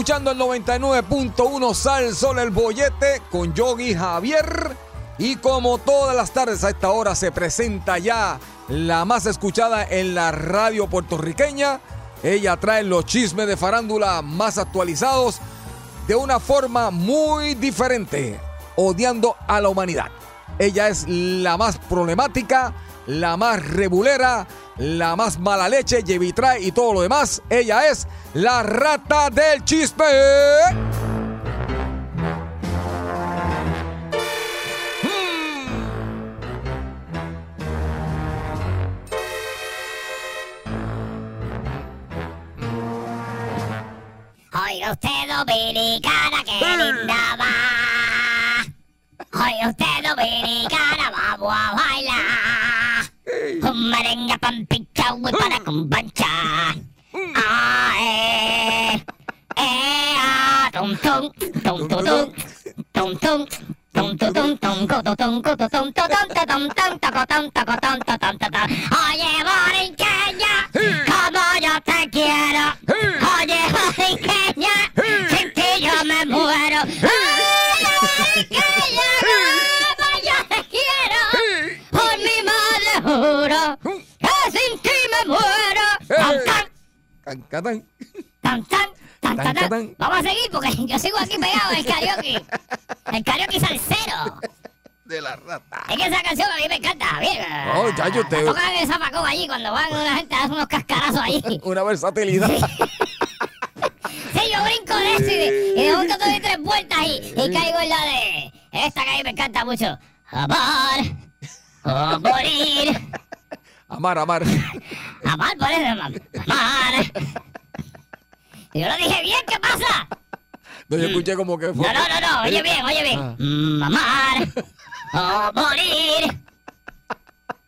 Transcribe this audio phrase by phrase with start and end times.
[0.00, 4.74] Escuchando el 99.1 Sal Sol el Bollete con Yogi Javier.
[5.18, 10.14] Y como todas las tardes a esta hora se presenta ya la más escuchada en
[10.14, 11.80] la radio puertorriqueña.
[12.22, 15.38] Ella trae los chismes de farándula más actualizados
[16.08, 18.40] de una forma muy diferente,
[18.76, 20.08] odiando a la humanidad.
[20.58, 22.72] Ella es la más problemática,
[23.10, 27.42] la más rebulera, la más mala leche, llevitrae y todo lo demás.
[27.50, 30.04] Ella es la rata del chisme.
[44.52, 47.50] Oiga usted dominicana, qué linda va.
[49.32, 51.99] Oiga usted dominicana, vamos a bailar.
[54.42, 56.26] Un merengue pan pichao y para con pancha.
[57.34, 59.04] Ah, eh.
[59.56, 61.30] Eh, ah, tum tum,
[61.62, 62.32] tum tum tum.
[62.92, 63.46] Tum tum.
[69.12, 70.54] Oye, boriqueña,
[71.06, 72.64] como yo te quiero.
[73.36, 74.74] Oye, boriqueña,
[88.40, 88.88] Tan, tan,
[89.20, 89.68] tan, tan, tan.
[89.68, 89.94] Tan.
[89.98, 92.42] Vamos a seguir porque yo sigo aquí pegado en el karaoke.
[93.12, 94.40] El karaoke salsero.
[95.04, 95.82] De la rata.
[95.88, 97.38] Es que esa canción a mí me encanta, bien.
[97.74, 100.50] Oh, ya, yo te- Tocan en el zapacón allí cuando van una gente a dar
[100.52, 101.60] unos cascarazos allí.
[101.64, 102.50] Una versatilidad.
[104.32, 107.52] Sí, yo brinco de eso y de, y de momento doy tres vueltas y, y
[107.52, 108.52] caigo en la de...
[108.72, 109.98] Esta que a mí me encanta mucho.
[110.30, 111.00] Amar
[111.84, 113.00] o morir.
[113.90, 114.42] Amar, amar.
[115.24, 116.12] Amar por eso, amar.
[116.46, 117.12] Amar.
[118.72, 120.08] Yo lo dije bien, ¿qué pasa?
[120.88, 121.86] No, yo escuché como que fue.
[121.86, 123.36] No, no, no, no, oye bien, oye bien.
[123.38, 124.48] Mm, Amar
[125.12, 126.38] o morir.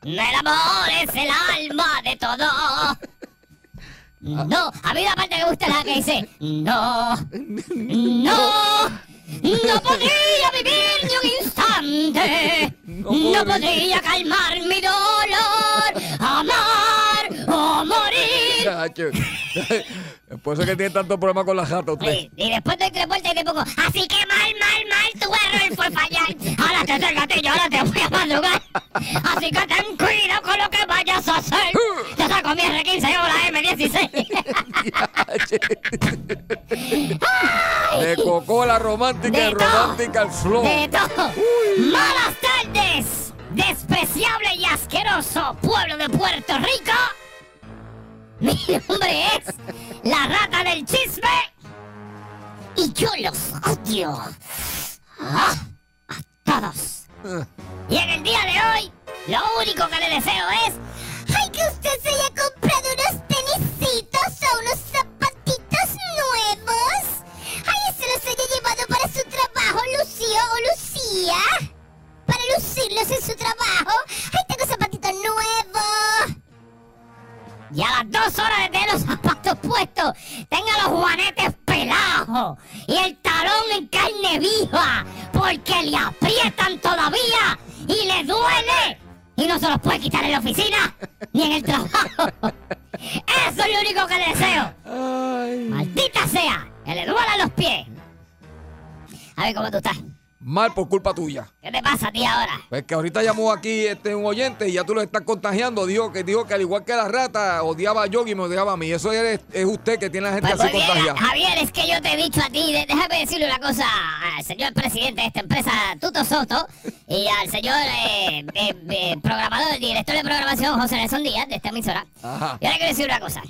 [0.02, 2.46] El amor es el alma de todo.
[4.20, 7.16] No, a mí la parte que me gusta es la que dice No,
[7.74, 8.90] no,
[9.40, 12.74] no podría vivir ni un instante.
[12.86, 16.02] No podría calmar mi dolor.
[16.18, 16.91] Amar
[18.76, 18.92] morir.
[18.92, 19.10] Chacho.
[20.42, 22.28] Por eso es que tiene tanto problema con la jata usted.
[22.36, 25.76] Y después doy tres vueltas y te pongo, así que mal, mal, mal, tu error
[25.76, 26.34] fue fallar.
[26.58, 28.62] Ahora te el gatillo, ahora te voy a madrugar.
[28.94, 31.72] Así que ten cuidado con lo que vayas a hacer.
[32.16, 34.10] Te saco mi R15 o la M16.
[38.00, 40.62] De Coco la romántica De y romántica al flow.
[40.62, 41.30] De todo.
[41.90, 46.92] Malas tardes, despreciable y asqueroso pueblo de Puerto Rico.
[48.42, 48.58] Mi
[48.88, 49.54] nombre es
[50.02, 51.30] la rata del chisme
[52.74, 54.18] y yo los odio.
[55.20, 55.54] Ah,
[56.08, 57.04] a todos.
[57.88, 58.92] Y en el día de hoy,
[59.28, 60.74] lo único que le deseo es
[61.38, 65.88] ¡Ay, que usted se haya comprado unos tenisitos o unos zapatitos
[66.18, 67.22] nuevos!
[67.64, 71.70] ¡Ay, se los haya llevado para su trabajo, Lucio o Lucía!
[72.26, 73.96] Para lucirlos en su trabajo.
[74.32, 76.41] ¡Ay, tengo zapatitos nuevos!
[77.74, 80.12] Y a las dos horas de tener los zapatos puestos,
[80.48, 87.58] tenga los juanetes pelados y el talón en carne viva, porque le aprietan todavía
[87.88, 88.98] y le duele.
[89.36, 90.94] y no se los puede quitar en la oficina
[91.32, 92.28] ni en el trabajo.
[92.92, 94.74] Eso es lo único que le deseo.
[94.84, 95.66] Ay.
[95.70, 97.86] Maldita sea, que le duelan los pies.
[99.36, 99.96] A ver cómo tú estás.
[100.44, 101.48] Mal por culpa tuya.
[101.62, 102.60] ¿Qué te pasa a ti ahora?
[102.68, 105.86] Pues que ahorita llamó aquí este un oyente y ya tú lo estás contagiando.
[105.86, 108.72] Dijo que dijo que al igual que la rata odiaba a Yogi y me odiaba
[108.72, 108.90] a mí.
[108.90, 111.18] Eso es, es usted que tiene a la gente Pues así bien, contagiada.
[111.20, 113.86] Javier, es que yo te he dicho a ti, de- déjame decirle una cosa
[114.36, 116.66] al señor presidente de esta empresa, Tuto Soto,
[117.06, 121.68] y al señor eh, eh, eh, programador, director de programación, José Nelson Díaz, de esta
[121.68, 122.04] emisora.
[122.20, 122.58] Ajá.
[122.60, 123.42] Yo le quiero decir una cosa.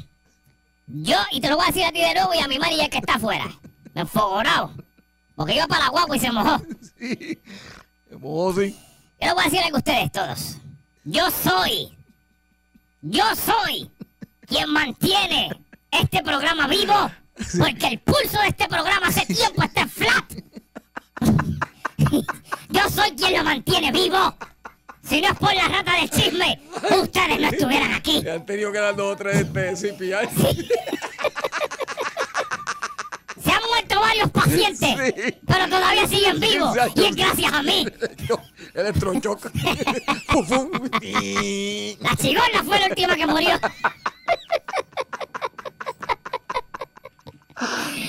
[0.88, 2.90] Yo, y te lo voy a decir a ti de nuevo y a mi manager
[2.90, 3.46] que está afuera,
[3.94, 4.72] enfogonado,
[5.42, 6.62] porque iba para la guagua y se mojó.
[7.00, 7.38] Sí.
[8.22, 8.78] Oh, sí.
[9.20, 10.56] Yo les voy a decir algo a ustedes todos.
[11.02, 11.92] Yo soy,
[13.00, 13.90] yo soy
[14.46, 15.50] quien mantiene
[15.90, 17.10] este programa vivo
[17.58, 20.32] porque el pulso de este programa hace tiempo está flat.
[22.68, 24.36] Yo soy quien lo mantiene vivo.
[25.02, 26.60] Si no es por la rata del chisme,
[27.02, 28.22] ustedes no estuvieran aquí.
[28.22, 30.08] Le han tenido que dar dos o tres este, CPI.
[30.08, 31.81] Se han muerto
[34.02, 35.34] varios pacientes, Sí.
[35.46, 36.76] pero todavía siguen vivos.
[36.94, 37.86] Y es gracias a mí.
[38.74, 39.50] Electrochoc.
[40.28, 40.70] Pum.
[41.00, 43.58] Y- La chigona fue la última que murió.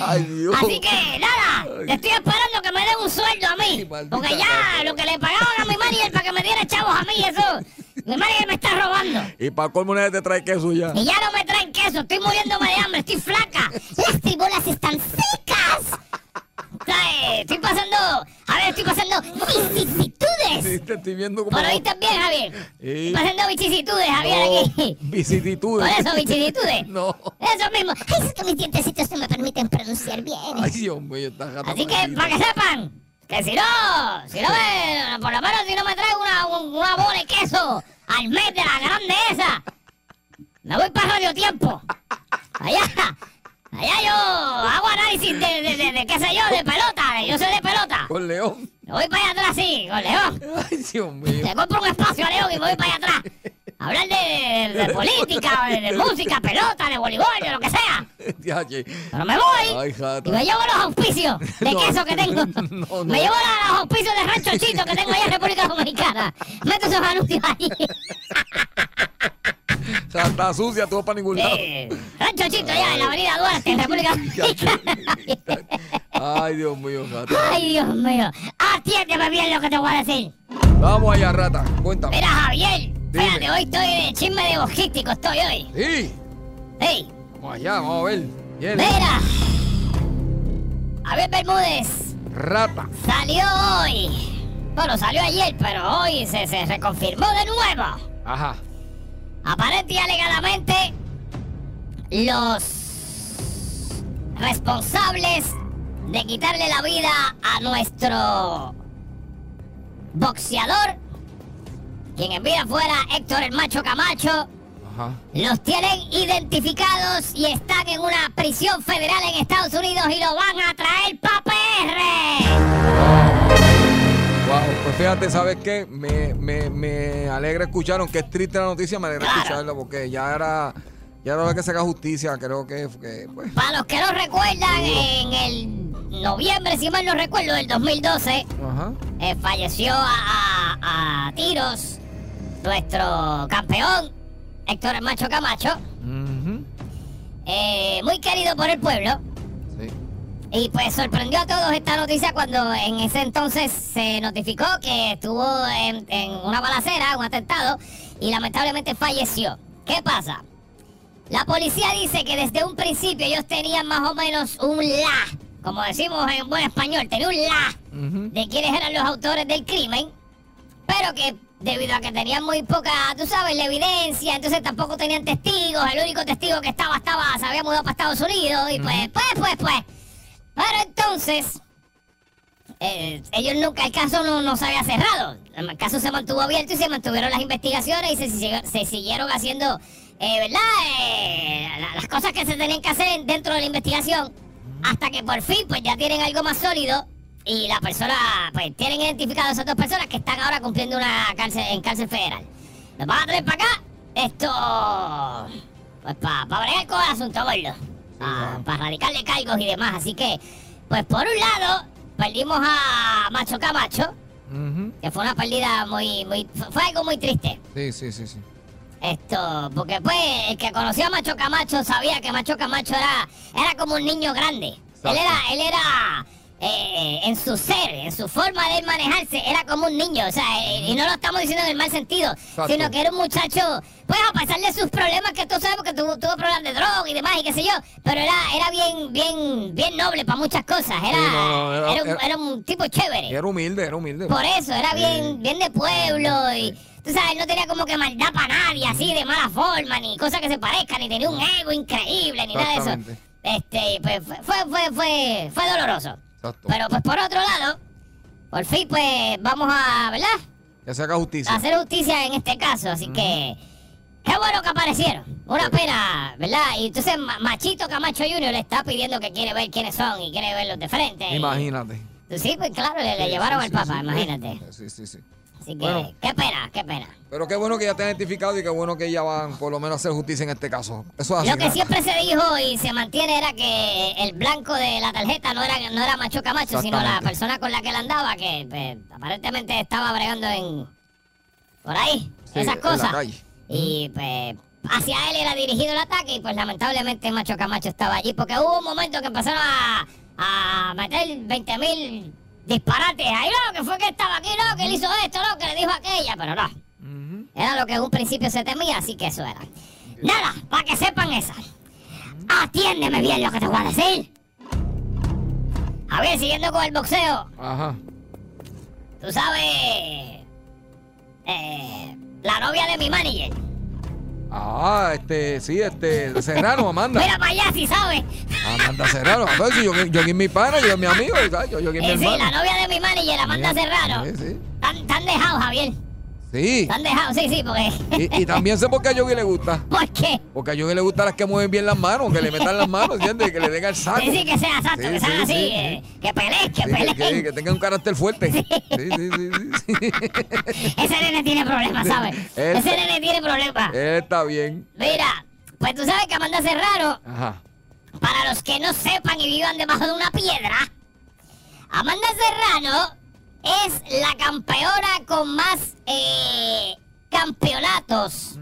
[0.00, 0.54] Ay, Dios.
[0.56, 3.84] Así que nada, estoy esperando que me den un sueldo a mí.
[4.10, 7.02] Porque ya lo que le pagaban a mi manager para que me diera chavos a
[7.02, 7.60] mí, eso.
[8.04, 9.20] Mi manager me está robando.
[9.38, 10.92] Y para colmo nadie te trae queso ya.
[10.94, 13.13] Y ya no me traen queso, estoy muriéndome de hambre, estoy
[18.80, 20.84] estoy pasando Sí, vicisitudes.
[20.84, 21.56] te estoy viendo como.
[21.56, 22.52] Por ahí también, Javier.
[22.80, 22.88] Sí.
[22.88, 24.96] Estoy pasando vicisitudes, Javier, No, aquí.
[25.00, 25.88] vicisitudes.
[25.94, 26.86] Por eso, vicisitudes.
[26.94, 27.16] No.
[27.40, 27.92] Eso mismo.
[27.92, 30.38] Ay, es que mis dientecitos no me permiten pronunciar bien.
[30.60, 31.70] Ay, Dios mío, esta gata.
[31.72, 32.92] Así que, para que sepan,
[33.28, 33.62] que si no,
[34.28, 37.26] si no me, por lo menos si no me trae una, un- una bola de
[37.26, 39.62] queso al mes de la grande esa,
[40.62, 41.80] me voy para Radio Tiempo.
[42.60, 42.80] Allá,
[43.78, 47.54] allá yo hago análisis de, de, de, de qué sé yo, de pelota, yo soy
[47.54, 48.04] de pelota.
[48.08, 48.70] Con León.
[48.82, 50.42] Me voy para allá atrás, sí, con León.
[50.70, 51.42] Ay, Dios mío.
[51.44, 53.32] Le compro un espacio a León y me voy para allá atrás.
[53.78, 58.06] Hablar de, de, de política, de, de música, pelota, de voleibol, de lo que sea.
[58.16, 59.94] Pero me voy Ay,
[60.24, 62.46] y me llevo los auspicios de No, queso que tengo.
[62.70, 63.04] no, no.
[63.04, 66.34] Me llevo la- los auspicios de Rancho Chito que tengo allá en República Dominicana.
[66.64, 67.68] Meto esos anuncios ahí.
[70.12, 71.56] Está sucia, tú vas para ningún lado.
[71.58, 71.88] Eh,
[72.18, 74.12] Rancho Chito allá en la avenida Duarte, en República.
[76.12, 77.34] Ay, Dios mío, gata.
[77.50, 78.30] Ay, Dios mío.
[78.58, 80.32] Atiéndeme bien lo que te voy a decir.
[80.80, 81.64] Vamos allá, rata.
[81.82, 82.16] Cuéntame.
[82.16, 82.80] Mira, Javier.
[82.80, 83.26] Dime.
[83.26, 85.66] Espérate, hoy estoy de chisme de bojístico, estoy hoy.
[85.74, 86.12] Sí.
[86.80, 88.18] Hey, Vamos allá, vamos a ver.
[88.58, 88.76] Bien.
[88.76, 89.20] mira.
[91.04, 92.88] Javier Bermúdez Rata.
[93.06, 93.44] salió
[93.82, 94.30] hoy.
[94.74, 97.96] Bueno, salió ayer, pero hoy se, se reconfirmó de nuevo.
[98.24, 98.56] Ajá.
[99.44, 100.94] Aparente y alegadamente,
[102.10, 102.64] los
[104.36, 105.46] responsables
[106.10, 108.74] de quitarle la vida a nuestro
[110.14, 110.96] boxeador,
[112.16, 114.48] quien en vida fuera Héctor el Macho Camacho,
[114.94, 115.12] Ajá.
[115.34, 120.60] los tienen identificados y están en una prisión federal en Estados Unidos y lo van
[120.60, 123.23] a traer para PR.
[124.54, 125.84] Wow, pues fíjate, ¿sabes qué?
[125.90, 129.40] Me, me, me alegra escuchar, aunque es triste la noticia, me alegra Claro.
[129.42, 130.72] escucharla porque ya era,
[131.24, 134.12] ya era hora que se haga justicia, creo que, que pues, Para los que no
[134.12, 138.92] recuerdan, en el noviembre, si mal no recuerdo, del 2012, ajá.
[139.18, 141.98] eh, falleció a, a- a tiros
[142.62, 144.12] nuestro campeón,
[144.68, 145.70] Héctor Macho Camacho,
[147.46, 149.18] eh, muy querido por el pueblo.
[150.56, 155.44] Y pues sorprendió a todos esta noticia cuando en ese entonces se notificó que estuvo
[155.66, 157.76] en, en una balacera, un atentado,
[158.20, 159.58] y lamentablemente falleció.
[159.84, 160.44] ¿Qué pasa?
[161.28, 165.26] La policía dice que desde un principio ellos tenían más o menos un la,
[165.60, 170.08] como decimos en buen español, tenía un la de quiénes eran los autores del crimen,
[170.86, 175.24] pero que debido a que tenían muy poca, tú sabes, la evidencia, entonces tampoco tenían
[175.24, 179.08] testigos, el único testigo que estaba, estaba, se había mudado para Estados Unidos, y pues,
[179.12, 179.93] pues, pues, pues.
[180.54, 181.60] Pero entonces,
[182.80, 186.72] eh, ellos nunca, el caso no, no se había cerrado, el caso se mantuvo abierto
[186.72, 189.78] y se mantuvieron las investigaciones y se, siguieron haciendo,
[190.20, 190.60] eh, ¿verdad?
[191.00, 194.32] Eh, la- las cosas que se tenían que hacer dentro de la investigación
[194.82, 197.06] hasta que por fin pues ya tienen algo más sólido
[197.44, 198.14] y la persona
[198.52, 202.08] pues tienen identificado a esas dos personas que están ahora cumpliendo una cárcel en cárcel
[202.08, 202.44] federal.
[202.98, 203.82] Nos van a traer para acá
[204.14, 204.48] esto
[206.02, 207.93] pues para bregar con el asunto, gordo.
[208.18, 209.94] Para radicarle cargos y demás.
[209.96, 210.38] Así que,
[210.88, 211.84] pues por un lado,
[212.16, 214.14] perdimos a Macho Camacho.
[215.02, 217.58] Que fue una pérdida muy, muy, fue- algo muy triste.
[217.74, 218.38] Sí, sí, sí, sí.
[219.00, 220.16] Esto, porque pues
[220.48, 224.32] el que conoció a Macho Camacho sabía que Macho Camacho era, era como un niño
[224.32, 224.68] grande.
[225.02, 226.24] Él era, él era
[226.64, 230.26] eh, en su ser, en su forma de manejarse, era como un niño.
[230.28, 232.32] O sea, eh, y no lo estamos diciendo en el mal sentido,
[232.66, 233.60] sino que era un muchacho,
[234.06, 237.04] pues a pesar de sus problemas, que tú sabes, porque tuvo, tuvo problemas de droga
[237.08, 240.64] y demás y qué sé yo, pero era, era bien, bien, bien noble para muchas
[240.64, 240.96] cosas.
[241.02, 243.28] Era, Sí, no, no, era- era un, era- un tipo chévere.
[243.30, 244.26] Era humilde, era humilde.
[244.26, 246.72] Por eso, era bien, bien de pueblo y
[247.04, 250.40] tú sabes, no tenía como que maldad para nadie, así de mala forma, ni cosa
[250.40, 253.12] que se parezca, ni tenía un ego increíble, ni nada de eso.
[253.42, 256.16] Este, pues fue, fue, fue, fue, fue doloroso.
[256.44, 256.68] Exacto.
[256.68, 257.78] Pero pues por otro lado,
[258.50, 260.26] por fin pues vamos a, ¿verdad?
[260.86, 261.52] Ya se haga justicia.
[261.52, 263.56] A hacer justicia en este caso, así que
[264.22, 265.24] qué bueno que aparecieron.
[265.46, 266.62] Una pena, ¿verdad?
[266.78, 268.52] Y entonces Ma- Machito Camacho Jr.
[268.52, 271.26] le está pidiendo que quiere ver quiénes son y quiere verlos de frente.
[271.30, 272.00] y- Imagínate.
[272.36, 274.00] Sí, pues claro, le, le llevaron Sí, al sí, papá, sí.
[274.00, 274.60] imagínate.
[274.72, 275.18] Sí, sí, sí.
[275.64, 276.12] Así que, Bueno.
[276.20, 277.08] qué pena, qué pena.
[277.30, 279.72] Pero qué bueno que ya te han identificado y qué bueno que ya van por
[279.72, 281.04] lo menos a hacer justicia en este caso.
[281.16, 281.50] Eso es así.
[281.50, 285.54] Lo que siempre se dijo y se mantiene era que el blanco de la tarjeta
[285.54, 288.66] no era, no era Macho Camacho, sino la persona con la que él andaba, que
[288.68, 290.86] pues, aparentemente estaba bregando en.
[291.82, 293.10] por ahí, Sí, esas en la cosas.
[293.10, 293.42] calle.
[293.68, 294.56] Y pues
[294.90, 298.78] hacia él era dirigido el ataque y pues lamentablemente Macho Camacho estaba allí porque hubo
[298.80, 300.06] un momento que empezaron a,
[300.36, 302.34] a meter 20 mil
[302.66, 303.26] disparates.
[303.26, 305.74] Ahí no, que fue que estaba aquí, no, que él hizo esto, no, que le
[305.76, 306.70] dijo aquella, pero no.
[307.54, 309.60] Era lo que en un principio se temía, así que eso era.
[310.22, 311.54] Nada, para que sepan esa.
[312.48, 314.32] Atiéndeme bien lo que te voy a decir.
[316.10, 317.94] A ver, siguiendo con el boxeo, Ajá.
[319.20, 319.62] tú sabes.
[321.46, 323.52] eh, la novia de mi manager.
[324.56, 327.20] Ah, este, sí, este, Serrano, Amanda.
[327.20, 328.22] Mira para allá si sabes.
[328.64, 329.46] Amanda Serrano.
[329.50, 331.70] Entonces, yo, yo es mi pana, yo es mi amigo, ¿sabes?
[331.70, 334.24] yo, yo es mi Eh, sí, la novia de mi manager, Amanda Serrano.
[334.24, 334.56] Sí, sí.
[334.80, 335.92] Tan, tan dejado, Javier.
[336.54, 336.86] Sí.
[336.86, 338.28] Tan dejado, sí, sí, porque.
[338.32, 339.78] Y, y también sé por qué a Yogi le gusta.
[339.90, 340.40] ¿Por qué?
[340.52, 342.88] Porque a Yogi le gustan las que mueven bien las manos, que le metan las
[342.88, 343.50] manos, ¿entiendes?
[343.50, 344.20] Que le den al saco.
[344.20, 345.46] Sí, sí, que sea Sí, que sean sí, así.
[345.52, 346.02] sí, eh.
[346.22, 347.14] Que peleen, que peleen.
[347.16, 348.52] que, que tenga un carácter fuerte.
[348.52, 350.92] Sí, sí, sí, sí, sí.
[351.02, 352.36] Ese nene tiene problemas, ¿sabes?
[352.56, 353.92] Él- Ese nene tiene problemas.
[353.92, 354.86] Él está bien.
[354.96, 355.44] Mira,
[355.78, 357.60] pues tú sabes que Amanda Serrano, Ajá.
[358.20, 360.88] para los que no sepan y vivan debajo de una piedra,
[361.90, 363.16] Amanda Serrano
[363.64, 366.94] es la campeona con más eh,
[367.30, 368.58] campeonatos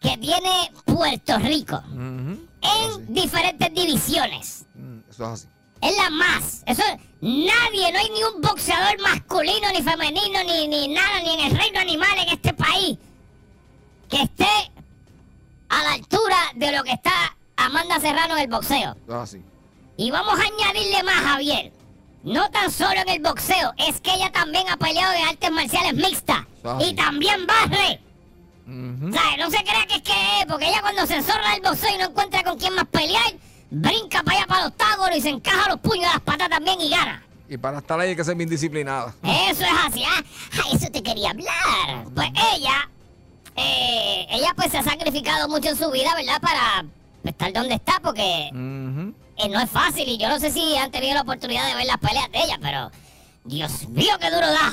[0.00, 4.66] que tiene Puerto Rico en diferentes divisiones.
[4.74, 5.48] Mm, Eso es así.
[5.80, 6.62] Es la más.
[6.66, 6.82] Eso
[7.20, 11.58] nadie, no hay ni un boxeador masculino, ni femenino, ni, ni nada, ni en el
[11.58, 12.98] reino animal en este país
[14.08, 14.72] que esté
[15.68, 18.92] a la altura de lo que está Amanda Serrano en el boxeo.
[19.06, 19.42] Eso es así.
[19.96, 21.72] Y vamos a añadirle más, Javier.
[22.24, 25.94] No tan solo en el boxeo, es que ella también ha peleado en artes marciales
[25.94, 26.38] mixtas.
[26.80, 28.00] Y también barre.
[28.66, 29.12] Ujú.
[29.12, 29.38] ¿Sabes?
[29.38, 32.06] No se crea que es que porque ella cuando se enzorra el boxeo y no
[32.06, 33.34] encuentra con quién más pelear,
[33.70, 36.80] brinca para allá para los tágoros y se encaja los puños de las patas también
[36.80, 37.22] y gana.
[37.46, 39.14] Y para estar ahí hay que ser bien disciplinada.
[39.22, 40.24] Eso es así, ¿ah?
[40.72, 42.04] Eso te quería hablar.
[42.14, 42.88] Pues ella,
[43.56, 46.40] eh, ella pues se ha sacrificado mucho en su vida, ¿verdad?
[46.40, 46.86] Para
[47.22, 48.48] estar donde está, porque.
[49.36, 51.86] Eh, no es fácil y yo no sé si han tenido la oportunidad de ver
[51.86, 52.90] las peleas de ella, pero
[53.44, 54.72] Dios mío, qué duro da.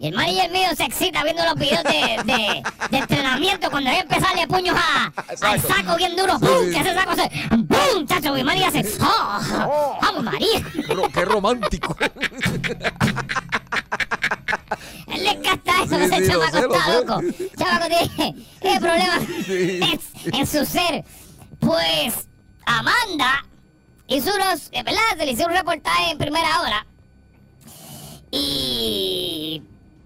[0.00, 3.98] Y el manager mío se excita viendo los videos de, de- de entrenamiento cuando hay
[3.98, 5.12] empezarle puños a,
[5.48, 6.38] al saco bien duro.
[6.38, 6.48] ¡Pum!
[6.66, 6.70] Sí.
[6.72, 8.06] Que ese saco hace ¡Pum!
[8.06, 9.98] Chacho, mi manager hace ¡Oh!
[10.02, 10.60] ¡Vamos, María!
[10.88, 11.96] Ro- qué romántico.
[15.06, 16.92] Él le encanta eso, ese sí, lo chamaco lo está sé.
[16.92, 17.20] loco.
[17.56, 20.00] Chamaco tiene, tiene problemas en,
[20.34, 21.04] en su ser.
[21.60, 22.26] Pues
[22.66, 23.44] Amanda
[24.08, 25.00] hizo unos, eh, ¿verdad?
[25.16, 26.86] Se le hizo un reportaje en primera hora.
[28.30, 29.62] Y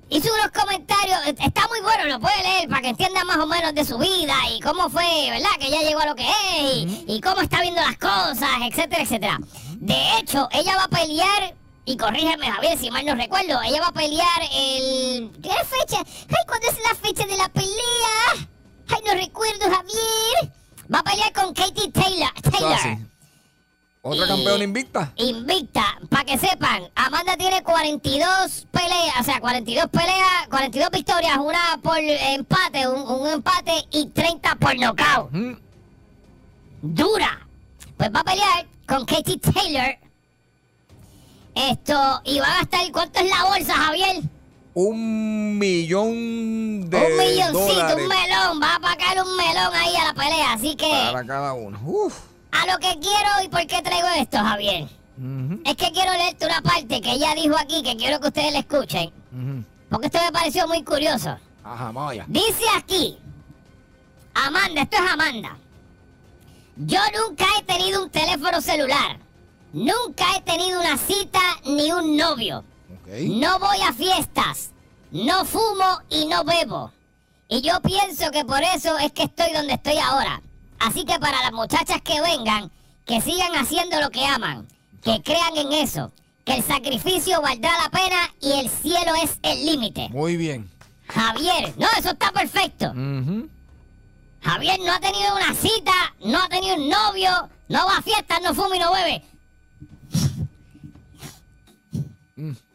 [0.09, 3.75] hizo unos comentarios, está muy bueno, lo puede leer para que entienda más o menos
[3.75, 5.50] de su vida y cómo fue, ¿verdad?
[5.59, 9.02] Que ella llegó a lo que es y, y cómo está viendo las cosas, etcétera,
[9.02, 9.38] etcétera.
[9.76, 11.54] De hecho, ella va a pelear,
[11.87, 15.30] y corrígeme Javier si mal no recuerdo, ella va a pelear el...
[15.42, 15.99] ¿Qué fecha?
[15.99, 18.49] Ay, ¿cuándo es la fecha de la pelea?
[18.88, 20.52] Ay, no recuerdo Javier.
[20.92, 22.33] Va a pelear con Katie Taylor.
[22.42, 22.99] Taylor.
[24.02, 25.12] Otra campeona invicta.
[25.16, 31.78] Invicta, para que sepan, Amanda tiene 42 peleas, o sea, 42 peleas, 42 victorias, una
[31.83, 35.30] por empate, un, un empate y 30 por nocaut.
[36.80, 37.47] Dura.
[37.99, 39.99] Pues va a pelear con Katie Taylor.
[41.54, 44.23] Esto, y va a gastar, ¿cuánto es la bolsa, Javier?
[44.73, 50.04] Un millón de un milloncito, dólares un melón, va a pagar un melón ahí a
[50.04, 51.78] la pelea, así que para cada uno.
[51.85, 52.30] Uf.
[52.62, 54.88] A lo que quiero y por qué traigo esto, Javier.
[55.64, 58.59] es que quiero leerte una parte que ella dijo aquí que quiero que ustedes la
[58.61, 59.12] escuchen.
[59.88, 61.37] Porque esto me pareció muy curioso.
[61.64, 62.25] Ajá, allá.
[62.29, 63.19] Dice aquí,
[64.35, 65.57] Amanda, esto es Amanda.
[66.76, 69.19] Yo nunca he tenido un teléfono celular.
[69.73, 72.64] Nunca he tenido una cita ni un novio.
[72.90, 73.09] Ok.
[73.29, 74.71] No voy a fiestas.
[75.11, 76.93] No fumo y no bebo.
[77.49, 80.40] Y yo pienso que por eso es que estoy donde estoy ahora.
[80.80, 82.70] Así que para las muchachas que vengan,
[83.06, 84.66] que sigan haciendo lo que aman.
[85.02, 86.12] Que crean en eso.
[86.44, 90.08] Que el sacrificio valdrá la pena y el cielo es el límite.
[90.10, 90.70] Muy bien.
[91.08, 92.92] Javier, no, eso está perfecto.
[94.42, 95.92] Javier no ha tenido una cita,
[96.25, 97.30] no ha tenido un novio,
[97.68, 99.22] no va a fiestas, no fuma y no bebe.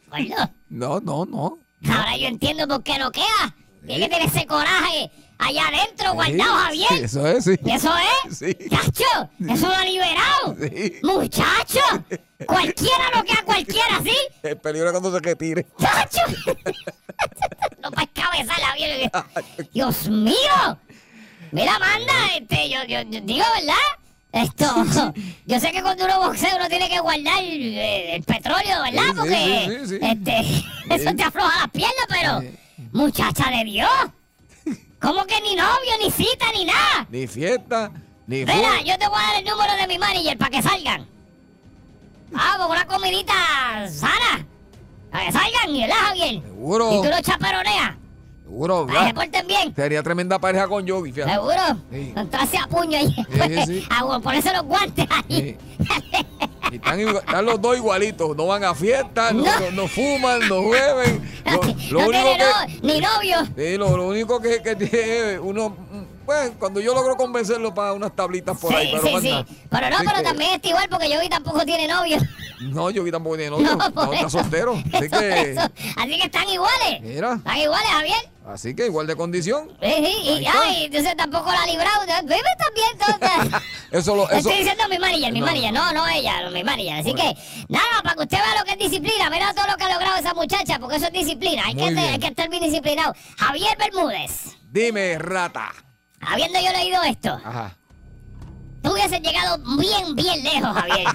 [0.10, 1.58] Gordo, No, no, no.
[1.92, 3.56] ahora yo entiendo por qué no queda.
[3.86, 7.04] Tiene que tener ese coraje allá adentro guardado, Sí, Javier.
[7.06, 7.56] Eso es, sí.
[7.64, 7.94] ¿Y eso
[8.28, 8.38] es?
[8.38, 8.58] Sí.
[8.70, 9.30] ¡Chacho!
[9.50, 10.56] ¡Eso lo ha liberado!
[10.62, 10.94] Sí.
[11.04, 11.80] ¡Muchacho!
[12.46, 14.16] Cualquiera lo que a cualquiera, ¿sí?
[14.44, 15.66] El peligro es cuando se retire.
[15.80, 16.22] ¡Chacho!
[17.82, 19.12] no para cabeza la bien.
[19.74, 20.80] ¡Dios mío!
[21.52, 23.76] Mira, Amanda, este, yo, yo, yo digo, ¿verdad?
[24.36, 24.66] Esto,
[25.46, 29.04] yo sé que cuando uno boxea uno tiene que guardar eh, el petróleo, ¿verdad?
[29.04, 30.00] Sí, sí, Porque sí, sí, sí.
[30.02, 32.44] este, eso te afloja las piernas, pero,
[32.92, 33.90] muchacha de Dios,
[35.00, 37.08] ¿cómo que ni novio, ni cita, ni nada?
[37.10, 37.92] Ni fiesta,
[38.28, 41.08] ni Mira, yo te voy a dar el número de mi manager para que salgan.
[42.32, 43.34] Vamos, una comidita
[43.90, 44.46] sana.
[45.12, 46.42] Para que salgan, ¿verdad, Javier?
[46.42, 46.92] Seguro.
[46.94, 47.96] Y tú lo chaperoneas.
[48.44, 49.22] Seguro, Para que se ¿verdad?
[49.24, 49.76] porten bien.
[49.76, 51.34] Sería tremenda pareja con Yogi, fíjate.
[51.34, 51.62] ¿Seguro?
[51.92, 52.14] Sí.
[52.16, 53.16] Entrarse a puño ahí.
[53.66, 53.88] sí.
[53.90, 55.58] A ponerse los guantes ahí.
[56.72, 58.36] Y están, están los dos igualitos.
[58.36, 59.60] No van a fiestas, no, No.
[59.60, 61.36] no- no fuman, no beben.
[61.46, 62.44] Lo, lo no único tiene que.
[62.44, 63.38] no- ni novio.
[63.56, 65.76] Sí, lo, lo único que, que tiene uno.
[66.26, 69.56] Pues cuando yo logro convencerlo para unas tablitas por ahí, sí, pero sí, sí.
[69.70, 72.18] Pero no, pero que- también está igual porque yo vi tampoco tiene novio.
[72.62, 73.76] No, Yogi tampoco tiene novio.
[73.76, 74.74] No, por está soltero.
[74.92, 75.56] Así que.
[75.98, 77.02] Así que están iguales.
[77.02, 77.34] Mira.
[77.36, 78.30] Están iguales, Javier.
[78.48, 79.70] Así que igual de condición.
[79.82, 80.62] Sí, sí, y, Ahí está.
[80.64, 82.02] ay, entonces tampoco la ha librado.
[82.24, 83.62] Vive también, entonces.
[83.92, 84.26] Eso lo.
[84.30, 85.46] Eso, Estoy diciendo a mi manager, mi No.
[85.48, 86.94] manager, no, no ella, mi manager.
[87.00, 87.36] Así que,
[87.70, 90.18] nada, para que usted vea lo que es disciplina, mira todo lo que ha logrado
[90.18, 91.98] esa muchacha, porque eso es disciplina, hay, que, bien.
[91.98, 93.14] hay que estar bien disciplinado.
[93.38, 95.72] Javier Bermúdez, dime, rata.
[96.22, 97.76] habiendo yo leído esto, Ajá.
[98.86, 101.08] Tú hubieses llegado bien, bien lejos, Javier.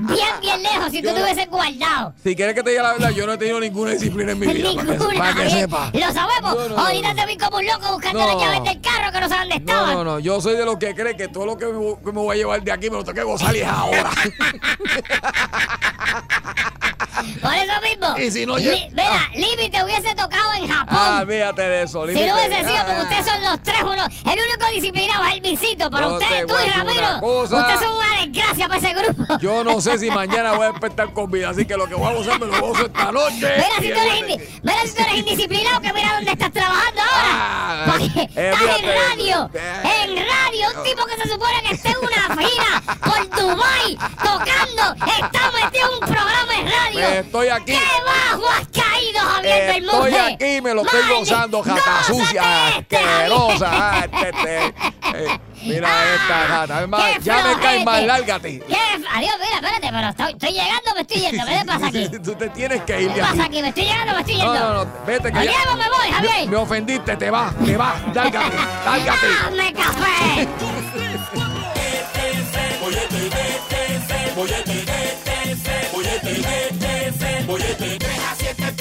[0.00, 2.14] Bien, bien lejos si tú Yo- te hubieses guardado.
[2.22, 4.46] Si quieres que te diga la verdad, yo no he tenido ninguna disciplina en mi
[4.46, 4.68] vida.
[4.74, 5.90] para que- Ninguna, para que, sepa.
[5.92, 6.54] Lo sabemos.
[6.54, 9.20] No, no, no, Ahorita te vi como un loco buscando las llaves del carro que
[9.20, 9.94] no saben dónde estaban.
[9.94, 10.18] no, no.
[10.20, 12.38] Yo soy de los que cree que todo lo que me, que me voy a
[12.38, 14.10] llevar de aquí me lo tengo que gozar y es ahora.
[17.42, 18.16] Por eso mismo.
[18.18, 19.28] Y si no Li- lle- Mira, Ah.
[19.34, 20.96] Libby te hubiese tocado en Japón.
[20.98, 22.02] ah, fíjate de eso.
[22.06, 22.26] Si límite.
[22.28, 23.02] no hubiese sido porque Ah.
[23.02, 24.04] ustedes son los tres uno.
[24.06, 26.82] El único disciplinado es el visito, pero No te ustedes, tú voy a y decir
[26.82, 29.38] una Ramiro, son una desgracia para ese grupo.
[29.40, 32.08] Yo no sé si mañana voy a despertar con vida, así que lo que voy
[32.12, 33.34] a gozar me lo gozo esta noche.
[33.40, 36.52] Mira si, tú eres el- indi- mira si tú eres indisciplinado, que mira dónde estás
[36.52, 37.28] trabajando ahora.
[37.30, 39.82] Ah, Porque eh, estás en radio, Eh.
[40.04, 45.06] en radio, un tipo que se supone que esté en una gira por Dubai tocando,
[45.06, 47.08] está metido en un programa de radio.
[47.20, 47.72] Estoy aquí.
[47.72, 48.97] ¡Qué bajo has caído,
[49.58, 54.04] Javier Estoy aquí y me lo estoy gozando, jata ¡Gózate sucia, asquerosa.
[55.14, 56.82] Eh, mira Ah, esta jata.
[56.82, 58.60] Es más, qué ya me cae mal, lárgate.
[58.60, 58.74] ¿Qué?
[58.74, 61.44] Adiós, mira, espérate, pero estoy, estoy llegando, me estoy yendo.
[61.46, 62.08] ¿Qué te pasa aquí?
[62.10, 63.62] ¿Qué Tú te tienes que ir te pasa aquí.
[63.62, 64.54] ¿Me estoy llegando, me estoy yendo?
[64.54, 65.50] No, no, no, vete que ¿Me ya.
[65.52, 66.32] llevo, me voy, Javier?
[66.44, 69.26] Me, me ofendiste, te vas, te vas, lárgate, lárgate.
[69.44, 70.48] ¡Dame café!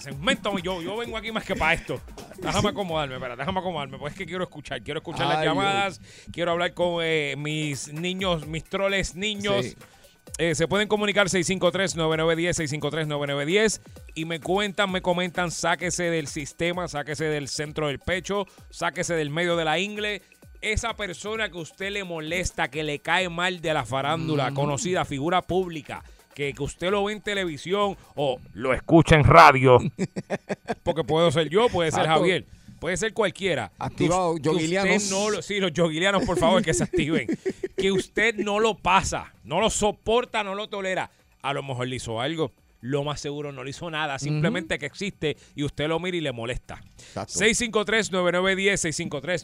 [0.00, 2.00] Este segmento, yo, yo vengo aquí más que para esto.
[2.38, 3.98] Déjame acomodarme, espera, déjame acomodarme.
[3.98, 6.00] Pues es que quiero escuchar, quiero escuchar las llamadas,
[6.32, 9.66] quiero hablar con eh, mis niños, mis troles niños.
[9.66, 9.76] Sí.
[10.38, 13.80] Eh, se pueden comunicar 653-9910, 653-9910
[14.14, 19.28] y me cuentan, me comentan, sáquese del sistema, sáquese del centro del pecho, sáquese del
[19.28, 20.22] medio de la ingle.
[20.62, 25.42] Esa persona que usted le molesta, que le cae mal de la farándula, conocida, figura
[25.42, 26.02] pública,
[26.40, 29.78] que, que usted lo ve en televisión o lo escucha en radio,
[30.82, 32.06] porque puedo ser yo, puede ser.
[32.06, 32.46] Javier.
[32.78, 33.70] Puede ser cualquiera.
[33.78, 35.10] Activado, yoguilianos.
[35.10, 37.26] no lo- sí, los yoguilianos, por favor, que se activen.
[37.76, 41.10] que usted no lo pasa, no lo soporta, no lo tolera.
[41.42, 42.52] A lo mejor le hizo algo.
[42.80, 46.20] Lo más seguro no le hizo nada, simplemente que existe y usted lo mira y
[46.20, 46.80] le molesta.
[46.98, 47.32] Exacto.
[47.38, 48.76] 653-9910,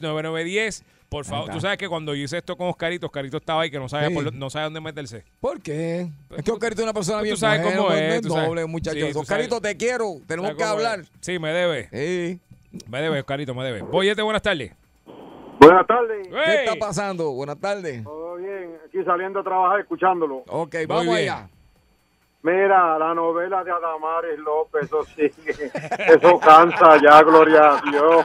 [0.01, 0.83] 653-9910.
[1.09, 3.79] Por favor, tú sabes que cuando yo hice esto con Oscarito, Oscarito estaba ahí que
[3.79, 4.15] no sabía, Sí.
[4.15, 5.23] por lo- no sabe dónde meterse.
[5.41, 6.09] ¿Por qué?
[6.37, 8.29] Es que Oscarito es una persona Pues bien tú sabes cómo no es, es tú
[8.31, 8.49] sabes.
[8.49, 9.07] noble, muchacho.
[9.07, 9.71] Sí, tú Oscarito, sabes.
[9.73, 10.15] te quiero.
[10.27, 10.87] Tenemos ¿Sabes que cómo es?
[10.87, 11.07] hablar.
[11.21, 11.89] Sí, me debe.
[11.93, 12.41] Sí.
[12.89, 13.83] Me debe, Oscarito, me debe.
[13.83, 14.73] Boyete, buenas tardes.
[15.61, 16.27] Buenas tardes.
[16.29, 17.31] ¿Qué está pasando?
[17.33, 18.03] Buenas tardes.
[18.03, 20.43] Todo bien, aquí saliendo a trabajar escuchándolo.
[20.49, 21.17] Ok, vamos bien.
[21.19, 21.49] allá.
[22.47, 25.29] Mira, la novela de Adamares López, eso sí,
[25.99, 28.25] eso cansa ya, gloria a Dios.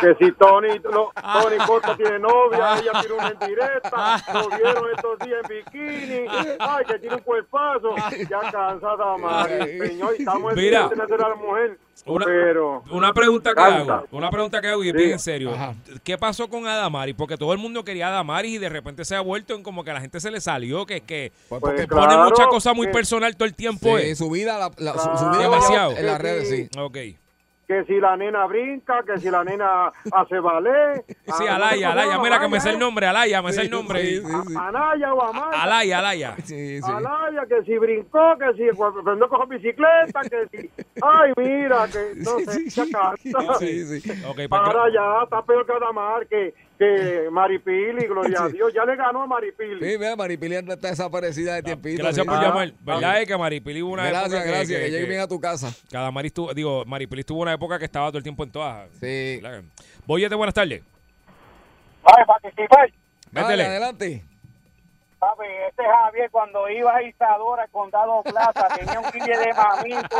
[0.00, 4.84] Que si Tony, lo- Tony Costa tiene novia, ella tiene una en directa, lo vieron
[4.96, 6.26] estos días en bikini,
[6.58, 7.94] ay, que tiene un cuerpazo,
[8.30, 10.88] ya cansa Adamares, señor, y estamos en Mira.
[10.88, 12.82] De la mujer, Una- pero...
[12.90, 14.98] Una pregunta que hago, una pregunta que hago y es Sí.
[14.98, 15.50] bien en serio.
[15.54, 15.74] Ajá.
[16.02, 17.12] ¿Qué pasó con Adamari?
[17.12, 19.84] Porque todo el mundo quería a Adamari y de repente se ha vuelto en como
[19.84, 22.72] que a la gente se le salió, que, que Pues porque claro, pone mucha cosa
[22.74, 23.98] muy que- personal todo el tiempo.
[23.98, 24.16] sí, ¿eh?
[24.16, 25.30] su vida, la, la- su- su, Claro.
[25.32, 25.96] vida Demasiado.
[25.96, 26.68] en las redes, sí.
[26.78, 26.96] Ok.
[27.70, 31.04] Que si la nena brinca, que si la nena hace ballet.
[31.38, 33.62] Sí, Ah, Alaya, ¿cómo se Alaya, mira que me sé el nombre, Alaya, me sé
[33.62, 34.00] el nombre.
[34.04, 34.54] sí, sí, sí.
[34.58, 35.62] Anaya o Amaya.
[35.62, 36.36] Alaya, Alaya.
[36.42, 36.90] Sí, sí.
[36.90, 40.70] Alaya, que si brincó, que si cuando aprendió a coger bicicleta, que si...
[41.00, 43.54] Ay, mira, que sí, se cansa.
[43.60, 44.10] sí, sí.
[44.26, 48.48] Ok, pues, ya, está peor que Adamar, que, que Maripili, gloria a.
[48.48, 49.78] Dios, ya le ganó a Maripili.
[49.92, 52.02] Sí, mira, Maripili anda- está desaparecida de tiempito.
[52.02, 52.72] gracias por Ah, llamar.
[52.74, 52.80] ah.
[52.80, 55.28] ¿Verdad es que Maripili hubo una Gracias, época que- gracias, que, que- llegue bien a
[55.28, 55.70] tu casa.
[55.90, 58.88] que Adamari estuvo, digo, Maripili estuvo una época que estaba todo el tiempo en todas.
[58.98, 59.42] Sí.
[60.06, 60.82] Boyete, buenas tardes.
[62.02, 62.90] Ay, participar.
[63.30, 63.64] Métele.
[63.66, 64.24] adelante.
[65.20, 70.16] Papi, este Javier cuando iba a Isadora, al Condado Plaza, tenía un guille de mamito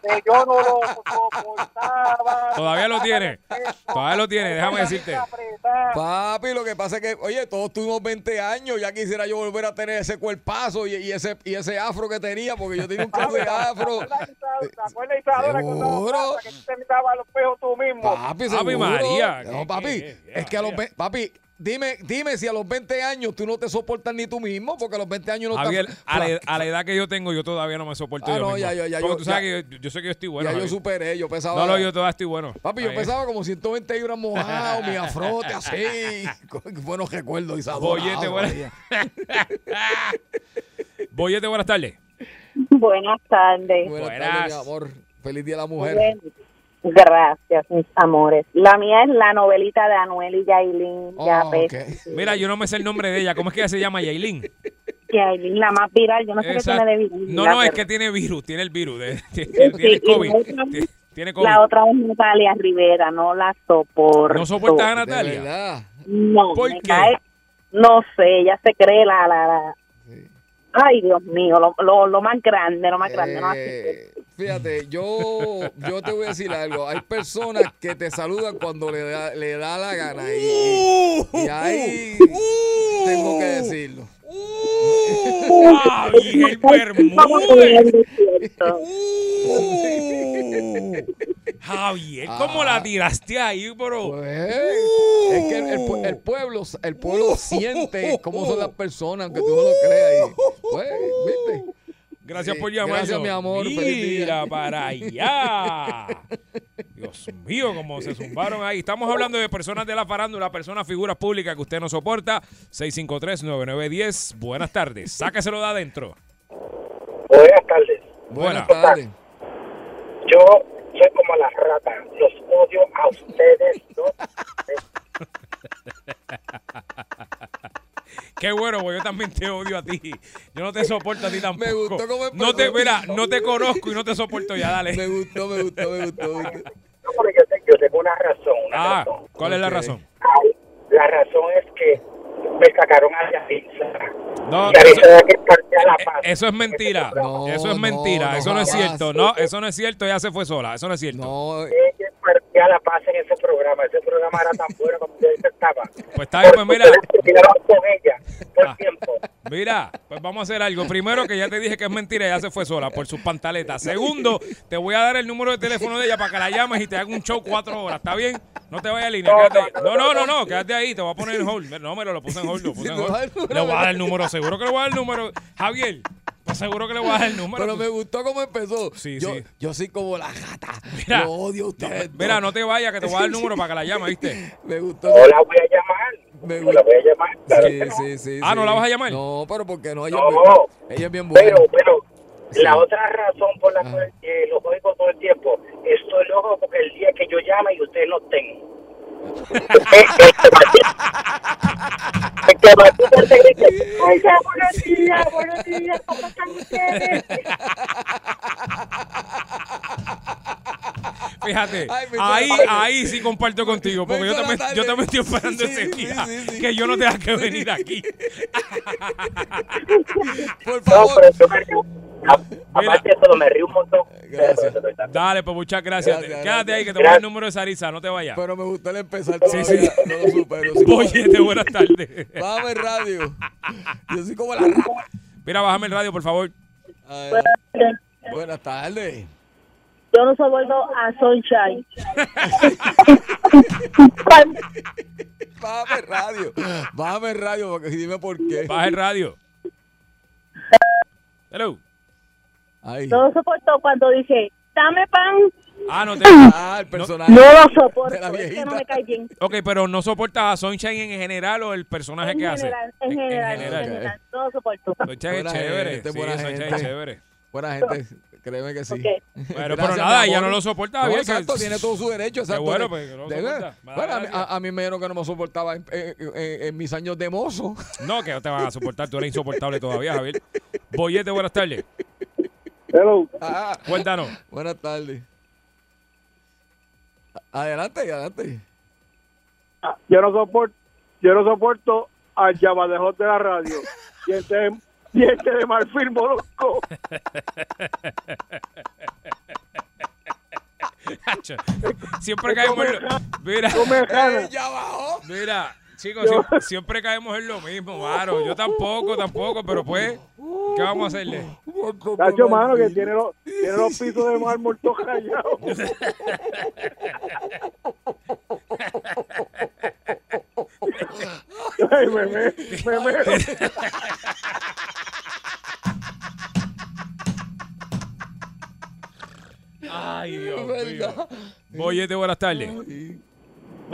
[0.00, 2.50] que yo no lo soportaba.
[2.54, 3.40] Todavía lo tiene.
[3.86, 5.18] Todavía lo tiene, déjame decirte.
[5.94, 8.80] Papi, lo que pasa es que, oye, todos tuvimos 20 años.
[8.80, 12.20] Ya quisiera yo volver a tener ese cuerpazo y, y ese, y ese afro que
[12.20, 13.98] tenía, porque yo tenía un clase de afro.
[13.98, 14.04] ¿Te
[14.80, 15.60] acuerdas de Isadora.
[15.60, 18.14] Plaza, que tú te a los pejos tú mismo?
[18.14, 18.78] Papi, seguro.
[18.78, 22.52] María, No, ¿qué- papi, qué- qué- es que a los papi, dime, dime si a
[22.52, 25.50] los 20 años tú no te soportas ni tú mismo, porque a los 20 años
[25.50, 27.94] no Javier, estás a la, a la edad que yo tengo, yo todavía no me
[27.94, 28.58] soporto Ah, yo no, mismo.
[28.58, 30.28] ya, ya, ya, Porque yo- tú sabes ya- que yo, yo sé que yo estoy
[30.28, 30.50] bueno.
[30.52, 31.60] ya yo superé, yo pesaba.
[31.60, 32.54] No, no, yo todavía estoy bueno.
[32.60, 35.84] Papi, yo pesaba como 120 libras mojado, mi afrote así.
[36.82, 38.02] Buenos recuerdos, Isadora.
[38.02, 38.72] Boyete, Ave buenas-.
[41.10, 41.94] Boyete, buenas tardes.
[42.70, 43.88] Buenas tardes.
[43.88, 44.30] Buenas Buenas.
[44.32, 44.88] tardes, mi amor.
[45.22, 45.96] Feliz Día de la Mujer.
[45.96, 46.20] Bien.
[46.84, 48.44] Gracias, mis amores.
[48.54, 51.14] La mía es la novelita de Anuel y Yailin.
[51.16, 52.06] Oh, Yapes.
[52.06, 52.12] ok.
[52.16, 53.34] Mira, yo no me sé el nombre de ella.
[53.34, 54.02] ¿Cómo es que ella se llama?
[54.02, 54.42] Yailin.
[55.12, 56.26] Yailin, la más viral.
[56.26, 57.34] Yo no sé qué tiene de viral.
[57.34, 58.98] No, no, es que tiene virus, tiene el virus.
[58.98, 60.30] de- tiene, COVID.
[60.30, 61.44] la otra- Tiene- Tiene COVID.
[61.46, 64.34] La otra es Natalia Rivera, no la soporto.
[64.38, 65.32] ¿No soportas a De Natalia?
[65.42, 65.82] verdad.
[66.06, 66.88] No, ¿Por me qué?
[66.88, 67.18] cae-
[67.72, 69.28] no sé, ella se cree la...
[69.28, 69.74] la, la-
[70.08, 70.26] Sí.
[70.72, 73.40] Ay, Dios mío, lo, lo, lo más grande, lo más grande.
[73.40, 76.88] no así fíjate, yo, yo te voy a decir algo.
[76.88, 80.24] Hay personas que te saludan cuando le da, le da la gana.
[80.34, 82.18] Y, y ahí
[83.04, 84.08] tengo que decirlo.
[85.84, 87.92] ¡Ah, Miguel Bermúdez!
[89.44, 90.94] Uh,
[91.60, 94.10] Javier, ¿cómo la tiraste ahí, bro?
[94.12, 94.54] Pues,
[95.32, 99.40] es que el, el pue- el pueblo, el pueblo siente cómo son las personas, aunque
[99.40, 100.28] tú no lo creas.
[100.28, 100.88] Y, pues,
[101.26, 101.64] ¿viste?
[102.32, 102.98] Gracias por llamarnos.
[103.08, 103.64] gracias, mi amor.
[103.66, 106.06] Mira para allá.
[106.94, 108.78] Dios mío, cómo se zumbaron ahí.
[108.80, 112.40] Estamos hablando de personas de la farándula, personas, figuras públicas que usted no soporta.
[112.70, 114.34] 653-9910.
[114.38, 115.12] Buenas tardes.
[115.12, 116.14] Sáqueselo de adentro.
[117.28, 118.00] Buenas tardes.
[118.30, 118.82] Buenas Buena.
[118.82, 119.08] tardes.
[120.26, 120.38] Yo
[120.92, 121.90] soy como la rata.
[122.18, 124.12] Los odio a ustedes dos.
[128.38, 130.00] Qué bueno, porque yo también te odio a ti.
[130.54, 131.66] Yo no te soporto a ti tampoco.
[131.66, 132.44] Me gustó cómo empezó.
[132.46, 134.94] No te, mira, no te conozco y no te soporto ya, dale.
[134.96, 136.26] Me gustó, me gustó, me gustó.
[136.42, 138.54] No, porque yo, te- yo tengo una razón.
[138.68, 139.26] Una Ah, razón.
[139.32, 140.06] ¿cuál es la razón?
[140.20, 140.50] Ay,
[140.90, 142.00] La razón es que
[142.60, 143.84] me sacaron a Yalitza.
[144.50, 146.16] No, Y eso, que partía la paz.
[146.22, 147.10] eh, eso es mentira.
[147.14, 148.32] No, eso es mentira.
[148.32, 149.12] no eso no es cierto.
[149.12, 150.04] No, eso no es cierto.
[150.04, 150.74] Ella se fue sola.
[150.74, 151.22] Eso no es cierto.
[151.22, 153.84] No, Ella partía la paz en ese programa.
[153.84, 155.82] Ese programa era tan bueno como yo estaba.
[155.94, 156.84] Pues está bien, pues mira.
[157.66, 158.16] con ella
[158.54, 158.76] por Ah.
[158.76, 159.12] tiempo.
[159.50, 160.86] Mira, pues vamos a hacer algo.
[160.86, 163.82] Primero, que ya te dije que es mentira, ella se fue sola por sus pantaletas.
[163.82, 166.80] Segundo, te voy a dar el número de teléfono de ella para que la llames
[166.82, 167.98] y te haga un show cuatro horas.
[167.98, 168.40] ¿Está bien?
[168.70, 169.32] No te vayas a línea.
[169.82, 170.94] No, no, no, no, quédate ahí.
[170.94, 171.70] Te voy a poner en hold.
[171.80, 172.64] No, me lo puse en hold.
[172.64, 173.52] Lo puse en hold.
[173.52, 174.28] Le voy a dar el número.
[174.28, 175.32] Seguro que le voy a dar el número.
[175.56, 176.00] Javier,
[176.54, 177.64] seguro que le voy a dar el número.
[177.64, 178.90] pero me gustó cómo empezó.
[178.94, 179.44] Sí, yo, sí.
[179.58, 180.72] yo soy como la gata.
[180.96, 182.10] Mira, Lo odio a ustedes.
[182.14, 184.08] Mira, no te vayas, que te voy a dar el número para que la llames,
[184.08, 184.52] ¿viste?
[184.64, 185.08] Me gustó.
[185.08, 186.14] No la voy a llamar.
[186.42, 187.38] Me No la voy a llamar.
[187.46, 187.96] Claro Sí, no.
[187.96, 188.40] sí, sí.
[188.42, 188.66] Ah, ¿no sí.
[188.66, 189.12] la vas a llamar?
[189.12, 190.06] No, pero porque no.
[190.06, 190.28] Ella, No.
[190.28, 191.54] es bien- ella es bien buena.
[191.54, 191.98] Pero, pero,
[192.62, 196.78] La otra razón por la cual eh, los oigo todo el tiempo, estoy loco porque
[196.78, 198.60] el día que yo llame y ustedes no estén.
[204.04, 207.24] Oiga, buenos días, buenos días, ¿cómo están ustedes?
[211.44, 214.76] Fíjate, Ay, me hizo ahí, ahí sí comparto contigo, porque yo hizo la también, tarde.
[214.76, 216.60] yo también estoy esperando Sí, ese sí, día sí, sí.
[216.60, 218.00] que yo no tenga que venir aquí.
[220.64, 221.20] Por No, favor.
[221.38, 221.84] pero
[222.28, 224.00] Aparte de todo, me río un montón.
[224.30, 224.74] Gracias.
[225.10, 226.18] Dale, pues muchas gracias.
[226.18, 226.78] Gracias, Quédate gracias.
[226.78, 228.36] ahí que te voy a dar el número de Sarisa, no te vayas.
[228.36, 229.88] Pero me gustó el empezar Sí, sí.
[230.06, 230.72] No lo supero.
[230.74, 230.84] sí.
[230.84, 232.28] Boyete, buenas tardes.
[232.40, 233.34] Bájame el radio.
[234.16, 234.62] Yo soy como la.
[235.44, 236.50] Mira, bájame el radio, por favor.
[238.32, 239.26] Buenas tardes.
[240.14, 241.86] Yo no soporto a Sunshine.
[245.60, 246.52] Bájame el radio.
[246.92, 248.66] Bájame el radio porque dime por qué.
[248.66, 249.36] Baja el radio.
[251.50, 251.78] Hello.
[252.82, 253.06] Ahí.
[253.08, 255.34] No lo soporto cuando dice, dame pan.
[255.88, 256.24] Ah, no te.
[256.54, 257.32] Ah, el personaje.
[257.32, 258.18] No lo soporto.
[258.20, 259.28] la Es que no me cae bien.
[259.40, 262.62] Ok, pero no soportas a Sunshine en general o el personaje En que hace.
[262.66, 263.84] general, en general, en general.
[263.84, 264.20] general.
[264.32, 264.94] No lo soporto.
[264.98, 265.90] Sunshine es Buena chévere.
[265.92, 266.84] gente, sí, buena Sunshine es gente.
[266.84, 267.20] chévere.
[267.52, 268.06] Buena gente.
[268.42, 268.94] Créeme que sí.
[269.54, 270.42] Bueno, pero nada, amor.
[270.42, 271.20] no lo soporta No, bien.
[271.20, 272.40] exacto, que- tiene todo su derecho.
[272.40, 272.62] Exacto.
[272.62, 273.70] bueno, De- pues, no de- Bueno, a,
[274.20, 274.34] mí- gracias.
[274.34, 277.16] a- a mí me dijeron que no me soportaba en, en- en- en mis años
[277.18, 277.76] de mozo.
[278.04, 279.08] No, que no te van a soportar.
[279.08, 280.42] Tú eres insoportable todavía, Javier.
[280.90, 281.84] Boyete, buenas tardes.
[282.92, 283.26] Hello.
[283.40, 284.28] Ah, Cuéntanos.
[284.50, 285.22] buenas tardes.
[287.50, 288.60] Adelante, adelante.
[290.08, 290.74] Yo no soporto,
[291.22, 293.76] yo no soporto al llamadejón de la radio.
[294.26, 294.68] Y este,
[295.14, 296.80] y este de Marfil Molusco.
[302.20, 302.86] Siempre caemos.
[303.42, 303.68] Mira,
[305.28, 308.44] mira, chicos, siempre, siempre caemos en lo mismo, mano.
[308.44, 310.18] Yo tampoco, tampoco, pero pues,
[310.76, 311.44] ¿qué vamos a hacerle?
[312.16, 315.60] Tacho, mano, que tiene los, tiene los pisos de mármol todos rayados.
[321.90, 322.52] Ay, me, me,
[322.84, 323.12] me, me.
[329.88, 331.28] Ay, Dios mío.
[331.70, 332.70] Boyete, buenas tardes.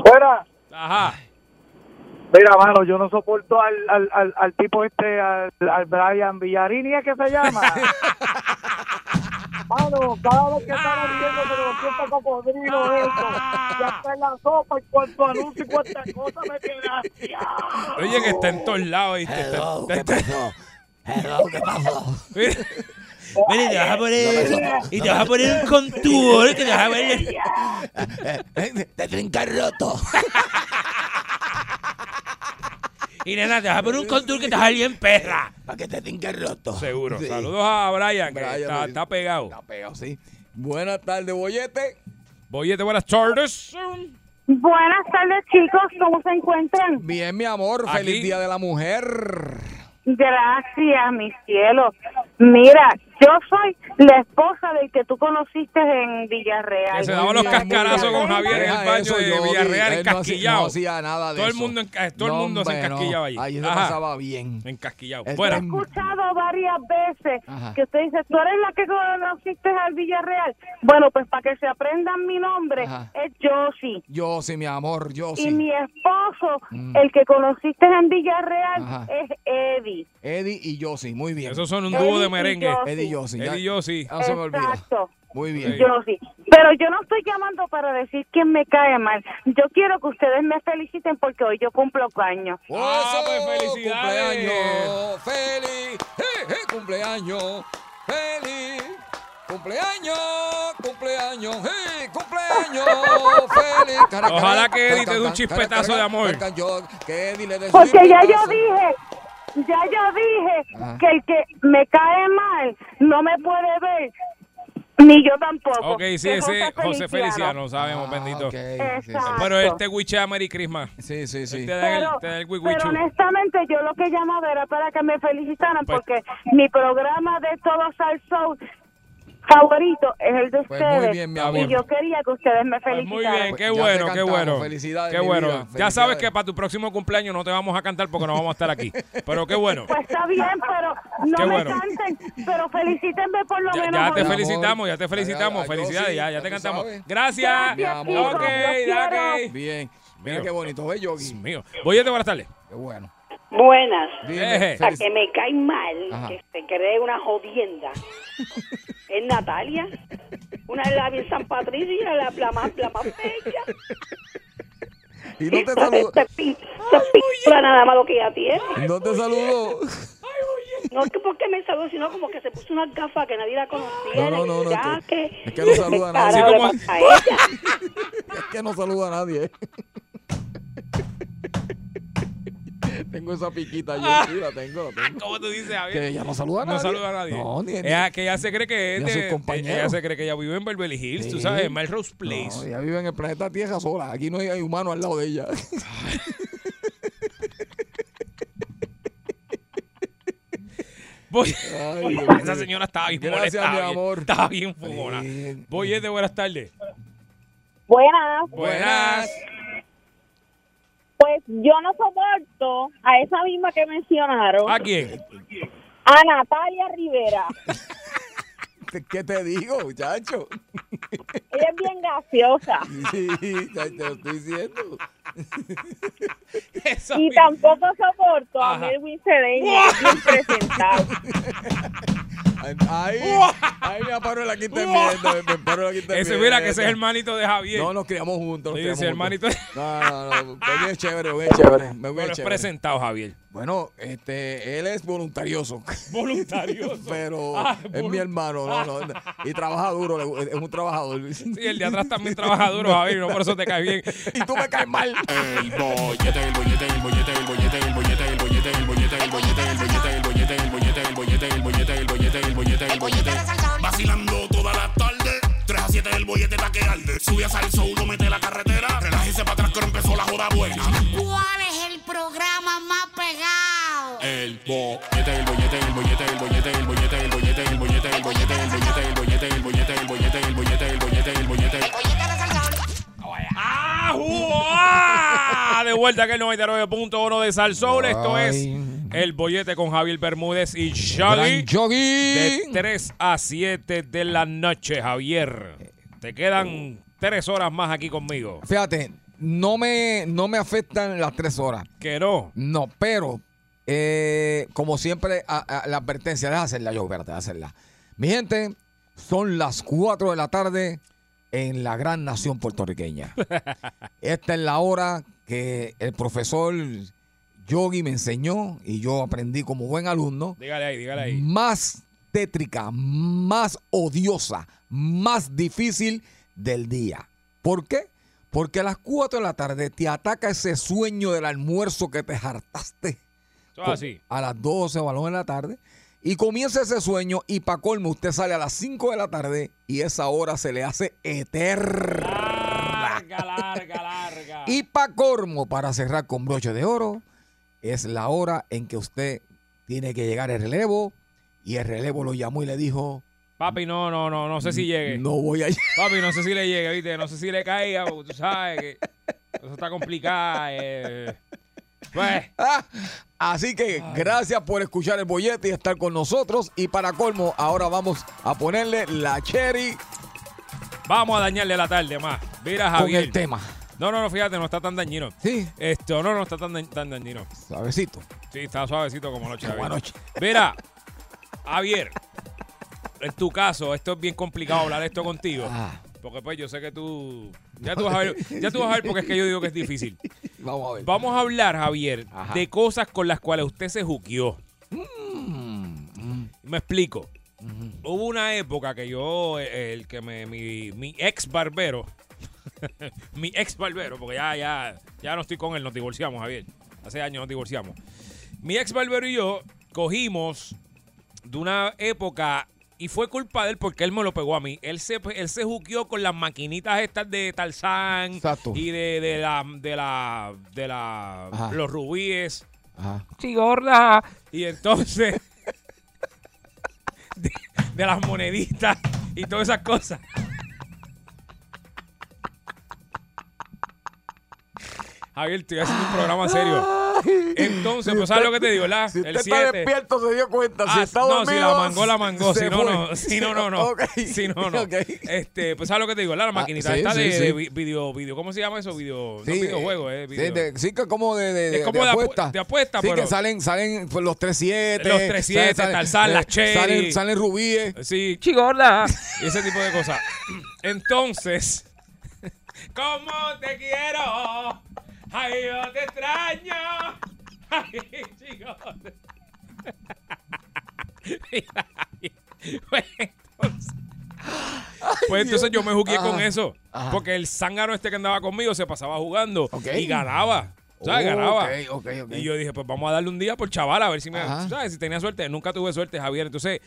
[0.05, 0.47] Fuera.
[0.71, 1.28] Ajá.
[2.33, 6.95] Mira, mano, yo no soporto al, al, al, al tipo este, al, al Brian Villarini,
[6.95, 7.61] ¿es que se llama?
[9.69, 13.27] mano, cada vez que está haciendo se lo siento cocodrilo eso.
[13.81, 17.03] Ya está en la sopa, en cuanto anuncio y cuánta cosa me queda.
[17.99, 19.41] Oye, que está en todos lados, ¿viste?
[19.41, 20.53] Está- está- pasó?
[21.07, 22.05] Hello, ¿qué pasó?
[23.35, 26.89] Te vas a poner, y te vas a poner un contour que te vas a
[26.89, 27.37] ver.
[28.97, 29.95] Te trinca roto.
[33.25, 35.53] Y nena, te vas a poner un contour que te vas a bien perra.
[35.67, 36.73] Para que te trinque roto.
[36.75, 37.19] Seguro.
[37.19, 37.27] Sí.
[37.27, 39.45] Saludos a Brian, que Brian, está, pegado.
[39.47, 40.19] Está pegado, sí.
[40.55, 41.99] Buenas tardes, Boyete.
[42.49, 43.77] Boyete, buenas tardes.
[44.47, 45.83] Buenas tardes, chicos.
[45.99, 47.07] ¿Cómo se encuentran?
[47.07, 47.85] Bien, mi amor.
[47.87, 47.99] Aquí.
[47.99, 49.05] Feliz Día de la Mujer.
[50.07, 51.93] Gracias, mi cielo.
[52.39, 52.89] Mira,
[53.21, 56.99] yo soy la esposa del que tú conociste en Villarreal.
[56.99, 58.29] Que se daba los cascarazos con.
[58.29, 59.41] Javier en el baño de.
[59.49, 60.61] Villarreal encasquillado.
[60.61, 61.83] No hacía nada de Todo el mundo,
[62.17, 63.37] todo el mundo se encasquillaba allí.
[63.39, 64.61] Ahí se pasaba bien.
[64.65, 65.25] Encasquillado.
[65.37, 67.75] Bueno, He escuchado varias veces Ajá.
[67.75, 70.57] que usted dice, tú eres la que conociste al Villarreal.
[70.83, 73.11] Bueno, pues para que se aprendan mi nombre, Ajá.
[73.25, 74.03] es Josie.
[74.43, 76.97] Sí, mi amor, yo Y mi esposo, Mm.
[76.97, 79.07] el que conociste en Villarreal, Ajá.
[79.13, 80.07] es Eddie.
[80.23, 81.53] Eddie y sí, muy bien.
[81.53, 82.71] esos son un Eddie dúo de merengue.
[82.87, 83.39] Eddie y yo sí.
[83.39, 84.07] ya- Eddie y yo sí.
[84.11, 84.61] No se me olvida.
[84.61, 85.11] Exacto.
[85.35, 85.77] Muy bien.
[85.77, 86.19] Yo sí.
[86.51, 89.23] Pero yo no estoy llamando para decir quién me cae mal.
[89.45, 92.59] Yo quiero que ustedes me feliciten porque hoy yo cumplo años.
[92.75, 93.73] Ah, pues, ¡Eso!
[93.75, 94.51] felicidades.
[94.51, 95.23] ¡Cumpleaños!
[95.23, 95.99] ¡Feliz!
[96.19, 97.65] ¡Eh, eh, ¡Cumpleaños!
[98.07, 98.83] ¡Feliz!
[99.47, 100.19] ¡Cumpleaños!
[100.83, 101.57] ¡Cumpleaños!
[101.57, 102.09] ¡Eh!
[102.13, 102.87] ¡Cumpleaños!
[103.49, 104.31] ¡Feliz!
[104.33, 106.33] Ojalá que Eddie te dé un chispetazo de amor.
[106.39, 108.95] cara, yo- Que Eddie le dé su Porque ya yo dije,
[109.67, 110.99] ya yo dije Ajá.
[110.99, 114.11] que el que me cae mal no me puede ver,
[114.99, 115.93] ni yo tampoco.
[115.93, 118.51] Ok, sí, ese José Feliciano, sabemos, Ah, bendito.
[118.51, 118.57] sí,
[119.03, 119.13] sí.
[119.39, 120.91] Pero él te wichea Merry Christmas.
[120.99, 121.59] Sí, sí, sí.
[121.61, 124.67] Él te da el, Pero, te da el pero honestamente yo lo que llamaba era
[124.67, 127.83] para que me felicitaran Pues- porque mi programa de todo
[128.29, 128.59] Soul
[129.49, 131.69] favorito es el de Pues muy ustedes bien, mi y amor.
[131.69, 133.33] yo quería que ustedes me Pues felicitaran.
[133.33, 134.61] muy bien, qué bueno, qué bueno.
[134.61, 135.49] Felicidades, Qué bueno.
[135.49, 135.67] vida.
[135.77, 138.49] Ya sabes que para tu próximo cumpleaños no te vamos a cantar porque no vamos
[138.49, 138.93] a estar aquí.
[139.25, 139.85] Pero qué bueno.
[139.87, 140.95] Pues está bien, pero
[141.27, 141.71] no Qué me bueno.
[141.81, 144.01] canten, pero felicítenme por lo Ya, menos.
[144.09, 145.39] ya te felicitamos, ya te felicitamos.
[145.39, 146.83] Ya, ya, yo Felicidades, sí, ya, ya ya te cantamos.
[146.83, 147.03] sabes.
[147.07, 147.77] Gracias.
[147.77, 148.35] Mi amor.
[148.37, 148.43] Ok, Los
[148.85, 149.35] quiero.
[149.47, 149.53] ok.
[149.53, 149.91] Bien.
[150.21, 150.43] Mira Mío.
[150.43, 151.35] qué bonito, ¿ves, Yogi?
[151.35, 151.63] Mío.
[151.85, 152.49] Oye, buenas tardes.
[152.69, 153.11] Qué bueno.
[153.51, 154.11] Buenas.
[154.27, 156.29] Feliz- que me cae mal, Ajá.
[156.29, 157.91] que se cree una jodienda,
[159.09, 159.87] es Natalia.
[160.67, 163.63] Una de la bien San Patricio y la, la más, la más bella.
[165.41, 165.75] Y no te
[166.37, 168.61] pin- esta pintura nada más lo que ella tiene.
[168.87, 169.81] No te saludo.
[170.93, 173.55] No es que porque me saludó, sino como que se puso unas gafas que nadie
[173.57, 174.31] la conocía.
[174.31, 176.43] No, no, no, no, Ya es que, que- es que no saluda a nadie.
[176.57, 177.37] Como- pasa a ella.
[178.39, 179.51] Es que no saluda a nadie.
[183.13, 185.19] tengo esa piquita yo, sí, la tengo, la tengo.
[185.21, 186.01] ¿Cómo tú dices, Javier?
[186.01, 186.83] Que ella no saluda a No nadie.
[186.83, 187.33] saluda a nadie.
[187.37, 189.79] No, ni, ni- Ella, que ella se cree que es de, compañeros.
[189.79, 191.43] ella se cree que ella vive en Beverly Hills, tú Sí.
[191.43, 192.67] sabes, en Melrose no, Place.
[192.69, 194.11] ella vive en el planeta Tierra sola.
[194.13, 195.47] Aquí no hay, hay humano al lado de ella.
[201.31, 204.19] Voy- Ay, Esa señora estaba bien Gracias, molesta, mi bien- amor.
[204.21, 205.21] Estaba bien fogona.
[205.23, 205.65] Sí.
[205.69, 206.73] Boyete, buenas tardes.
[207.87, 208.51] Buenas.
[208.51, 209.31] Buenas.
[211.19, 215.21] Pues yo no soporto a esa misma que mencionaron, ¿A quién?
[216.05, 217.47] a Natalia Rivera.
[219.11, 220.49] ¿Qué te digo, muchacho?
[221.53, 222.81] Ella es bien graciosa.
[223.11, 223.29] Sí,
[223.75, 224.99] ya te lo estoy diciendo.
[227.19, 228.79] Y tampoco soporto a.
[228.79, 231.05] Melvin Cedeño, bien presentado.
[232.91, 233.19] Ahí,
[233.81, 235.35] ahí me aparo la quinta enmienda.
[235.35, 237.81] Me, me paro la quinta Ese, mira, que ese es hermanito de Javier.
[237.81, 238.73] No, nos criamos juntos.
[238.73, 239.55] Nos Sí, criamos ese juntos.
[239.55, 239.71] hermanito.
[239.75, 240.45] No, no, no.
[240.57, 241.85] Muy bien chévere, muy bien chévere.
[241.93, 242.45] Bien Pero es chévere.
[242.45, 243.35] presentado, Javier.
[243.51, 245.83] Bueno, este, él es voluntarioso.
[246.13, 247.01] Voluntarioso.
[247.09, 251.21] Pero Ah, es volu- mi hermano, no, no, y trabaja duro, es un trabajador.
[251.35, 254.03] Sí, el de atrás también trabaja duro, Javier, no por eso te cae bien.
[254.35, 255.15] Y tú me caes mal.
[255.29, 258.18] El bollete, el bollete, el bollete, el bollete, el bollete,
[263.09, 263.83] bollete, el bollete.
[263.83, 265.41] Vacilando toda la tarde.
[265.67, 267.21] 3 a 7 el bollete está que arde.
[267.21, 269.01] Sube a salso, uno mete la carretera.
[269.01, 270.83] Relájese para atrás que empezó la joda buena.
[271.17, 274.21] ¿Cuál es el programa más pegado?
[274.21, 278.23] El bollete, el bollete, el bollete, el bollete, el bollete, el bollete, el bollete, el
[278.23, 281.81] bollete, el bollete, el bollete, el bollete, el bollete, el bollete, el bollete, el bollete.
[283.61, 285.85] ¡Ah, ¡Jua!
[285.85, 288.05] De vuelta aquí el 99.1 de Salsoul.
[288.05, 288.98] Esto es.
[289.13, 291.65] El Bollete con Javier Bermúdez y Shaggy.
[291.65, 295.93] De 3 a 7 de la noche, Javier.
[296.21, 298.61] Te quedan 3 horas más aquí conmigo.
[298.67, 301.85] Fíjate, no me, no me afectan las tres horas.
[301.99, 302.53] Que no.
[302.55, 303.41] No, pero
[303.87, 307.75] eh, como siempre, a- a- la advertencia, déjame hacerla yo, espérate, déjame hacerla.
[308.17, 308.75] Mi gente,
[309.17, 311.01] son las 4 de la tarde
[311.51, 313.35] en la gran nación puertorriqueña.
[314.21, 316.75] Esta es la hora que el profesor
[317.69, 320.57] Yogi me enseñó y yo aprendí como buen alumno.
[320.59, 321.43] Dígale ahí, dígale ahí.
[321.43, 322.03] Más
[322.33, 326.23] tétrica, más odiosa, más difícil
[326.57, 327.29] del día.
[327.63, 328.09] ¿Por qué?
[328.51, 332.35] Porque a las 4 de la tarde te ataca ese sueño del almuerzo que te
[332.35, 333.19] hartaste
[333.73, 334.21] Eso es así.
[334.31, 335.79] a las 12 o a las 1 de la tarde.
[336.23, 339.71] Y comienza ese sueño y para colmo usted sale a las 5 de la tarde
[339.87, 342.21] y esa hora se le hace eterna.
[343.01, 344.65] Larga, larga, larga.
[344.67, 347.23] Y para colmo, para cerrar con broche de oro,
[347.83, 349.43] es la hora en que usted
[349.87, 351.13] tiene que llegar el relevo
[351.65, 353.23] y el relevo lo llamó y le dijo,
[353.57, 355.19] Papi, no, no, no, no sé si llegue.
[355.19, 357.17] no voy a Papi, no sé si le llegue, ¿viste?
[357.19, 358.99] No sé si le caiga, porque tú sabes que
[359.63, 360.69] eso está complicado.
[360.73, 361.37] eh.
[362.13, 362.85] Pues, Ah,
[363.39, 366.71] Así que gracias por escuchar el bollete y estar con nosotros.
[366.75, 369.97] Y para colmo, ahora vamos a ponerle la cherry
[371.09, 372.41] vamos a dañarle la tarde más.
[372.65, 373.23] Mira, con Javier.
[373.25, 373.61] el tema.
[373.99, 375.31] No, no, no, fíjate, no está tan dañino.
[375.43, 377.47] Sí, Esto, no, no está tan, da- tan dañino.
[377.69, 378.21] suavecito.
[378.53, 379.67] Sí, está suavecito como noche.
[379.69, 380.13] Como anoche.
[380.41, 380.75] Mira,
[381.65, 382.11] Javier,
[383.21, 385.67] en tu caso, esto es bien complicado hablar esto contigo.
[385.69, 387.51] Ah, Porque pues yo sé que tú.
[387.81, 389.61] Ya tú vas a ver, ya tú vas a ver porque es que yo digo
[389.61, 390.17] que es difícil.
[390.59, 391.05] vamos a ver.
[391.05, 392.55] Vamos a hablar, Javier, Ajá.
[392.55, 394.57] de cosas con las cuales usted se juqueó.
[394.91, 397.29] Mm, Me explico.
[398.05, 402.07] Hubo una época que yo, el que me, mi, mi ex barbero,
[403.35, 406.65] mi ex barbero, porque ya, ya, ya no estoy con él, nos divorciamos, Javier.
[407.05, 407.97] Hace años nos divorciamos.
[408.61, 409.63] Mi ex barbero y yo
[409.93, 410.75] cogimos
[411.45, 414.79] de una época y fue culpa de él porque él me lo pegó a mí.
[414.83, 418.73] Él se, él se juqueó con las maquinitas estas de Tarzán Exacto.
[418.75, 421.73] y de, de la, de la, de la, Ajá.
[421.73, 422.67] los rubíes.
[422.97, 423.25] Ajá.
[423.39, 424.23] Sí, gorda.
[424.51, 425.41] Y entonces,
[427.37, 427.53] de,
[427.95, 428.99] de las moneditas
[429.37, 430.21] y todas esas cosas.
[435.39, 436.87] Javier, estoy haciendo un programa serio.
[437.57, 439.09] Entonces, pues sabes lo que te digo, ¿verdad?
[439.11, 439.77] Si usted el está 7.
[439.79, 440.85] despierto, se dio cuenta.
[440.85, 442.55] Si Ah, está no, dormido, si la mangó, la mangó.
[442.55, 443.17] Si no, no.
[443.17, 443.83] Si no, no, no.
[443.89, 444.03] Ok.
[444.15, 444.83] Si no, no.
[444.83, 444.93] Ok.
[445.23, 446.47] Este, pues sabes lo que te digo, ¿verdad?
[446.47, 447.39] La maquinita Ah, sí, está sí, de, sí.
[447.41, 448.95] de vi- video, video, ¿cómo se llama eso?
[448.95, 450.27] Video, Sí, no videojuego, eh.
[450.29, 450.53] Sí, Video.
[450.55, 452.51] de- sí, que como de, de, Es de- como de de apu- apuesta.
[452.53, 455.09] de apuesta, Sí, pero- que salen, salen pues, los 3-7.
[455.09, 456.75] Los 3-7, Tarzán, las Cherry.
[456.75, 457.95] Salen, salen rubíes.
[458.03, 459.07] Sí, chigorda.
[459.43, 460.21] Y ese tipo de cosas.
[460.83, 461.85] Entonces,
[462.95, 464.83] ¿cómo te quiero?
[465.33, 466.75] Ay, yo te extraño.
[467.71, 468.77] Ay, chicos.
[472.89, 473.95] Pues entonces,
[475.29, 476.29] pues entonces yo me jugué Ajá.
[476.31, 476.75] con eso.
[476.93, 477.11] Ajá.
[477.11, 480.73] Porque el zángano este que andaba conmigo se pasaba jugando y ganaba.
[481.05, 481.27] ¿Sabes?
[481.27, 482.37] Oh, ganaba.
[482.37, 484.41] Y yo dije, pues vamos a darle un día por chaval a ver si me.
[484.41, 484.69] Ajá.
[484.69, 484.93] ¿Sabes?
[484.93, 485.49] Si tenía suerte.
[485.49, 486.47] Nunca tuve suerte, Javier.
[486.47, 486.81] Entonces,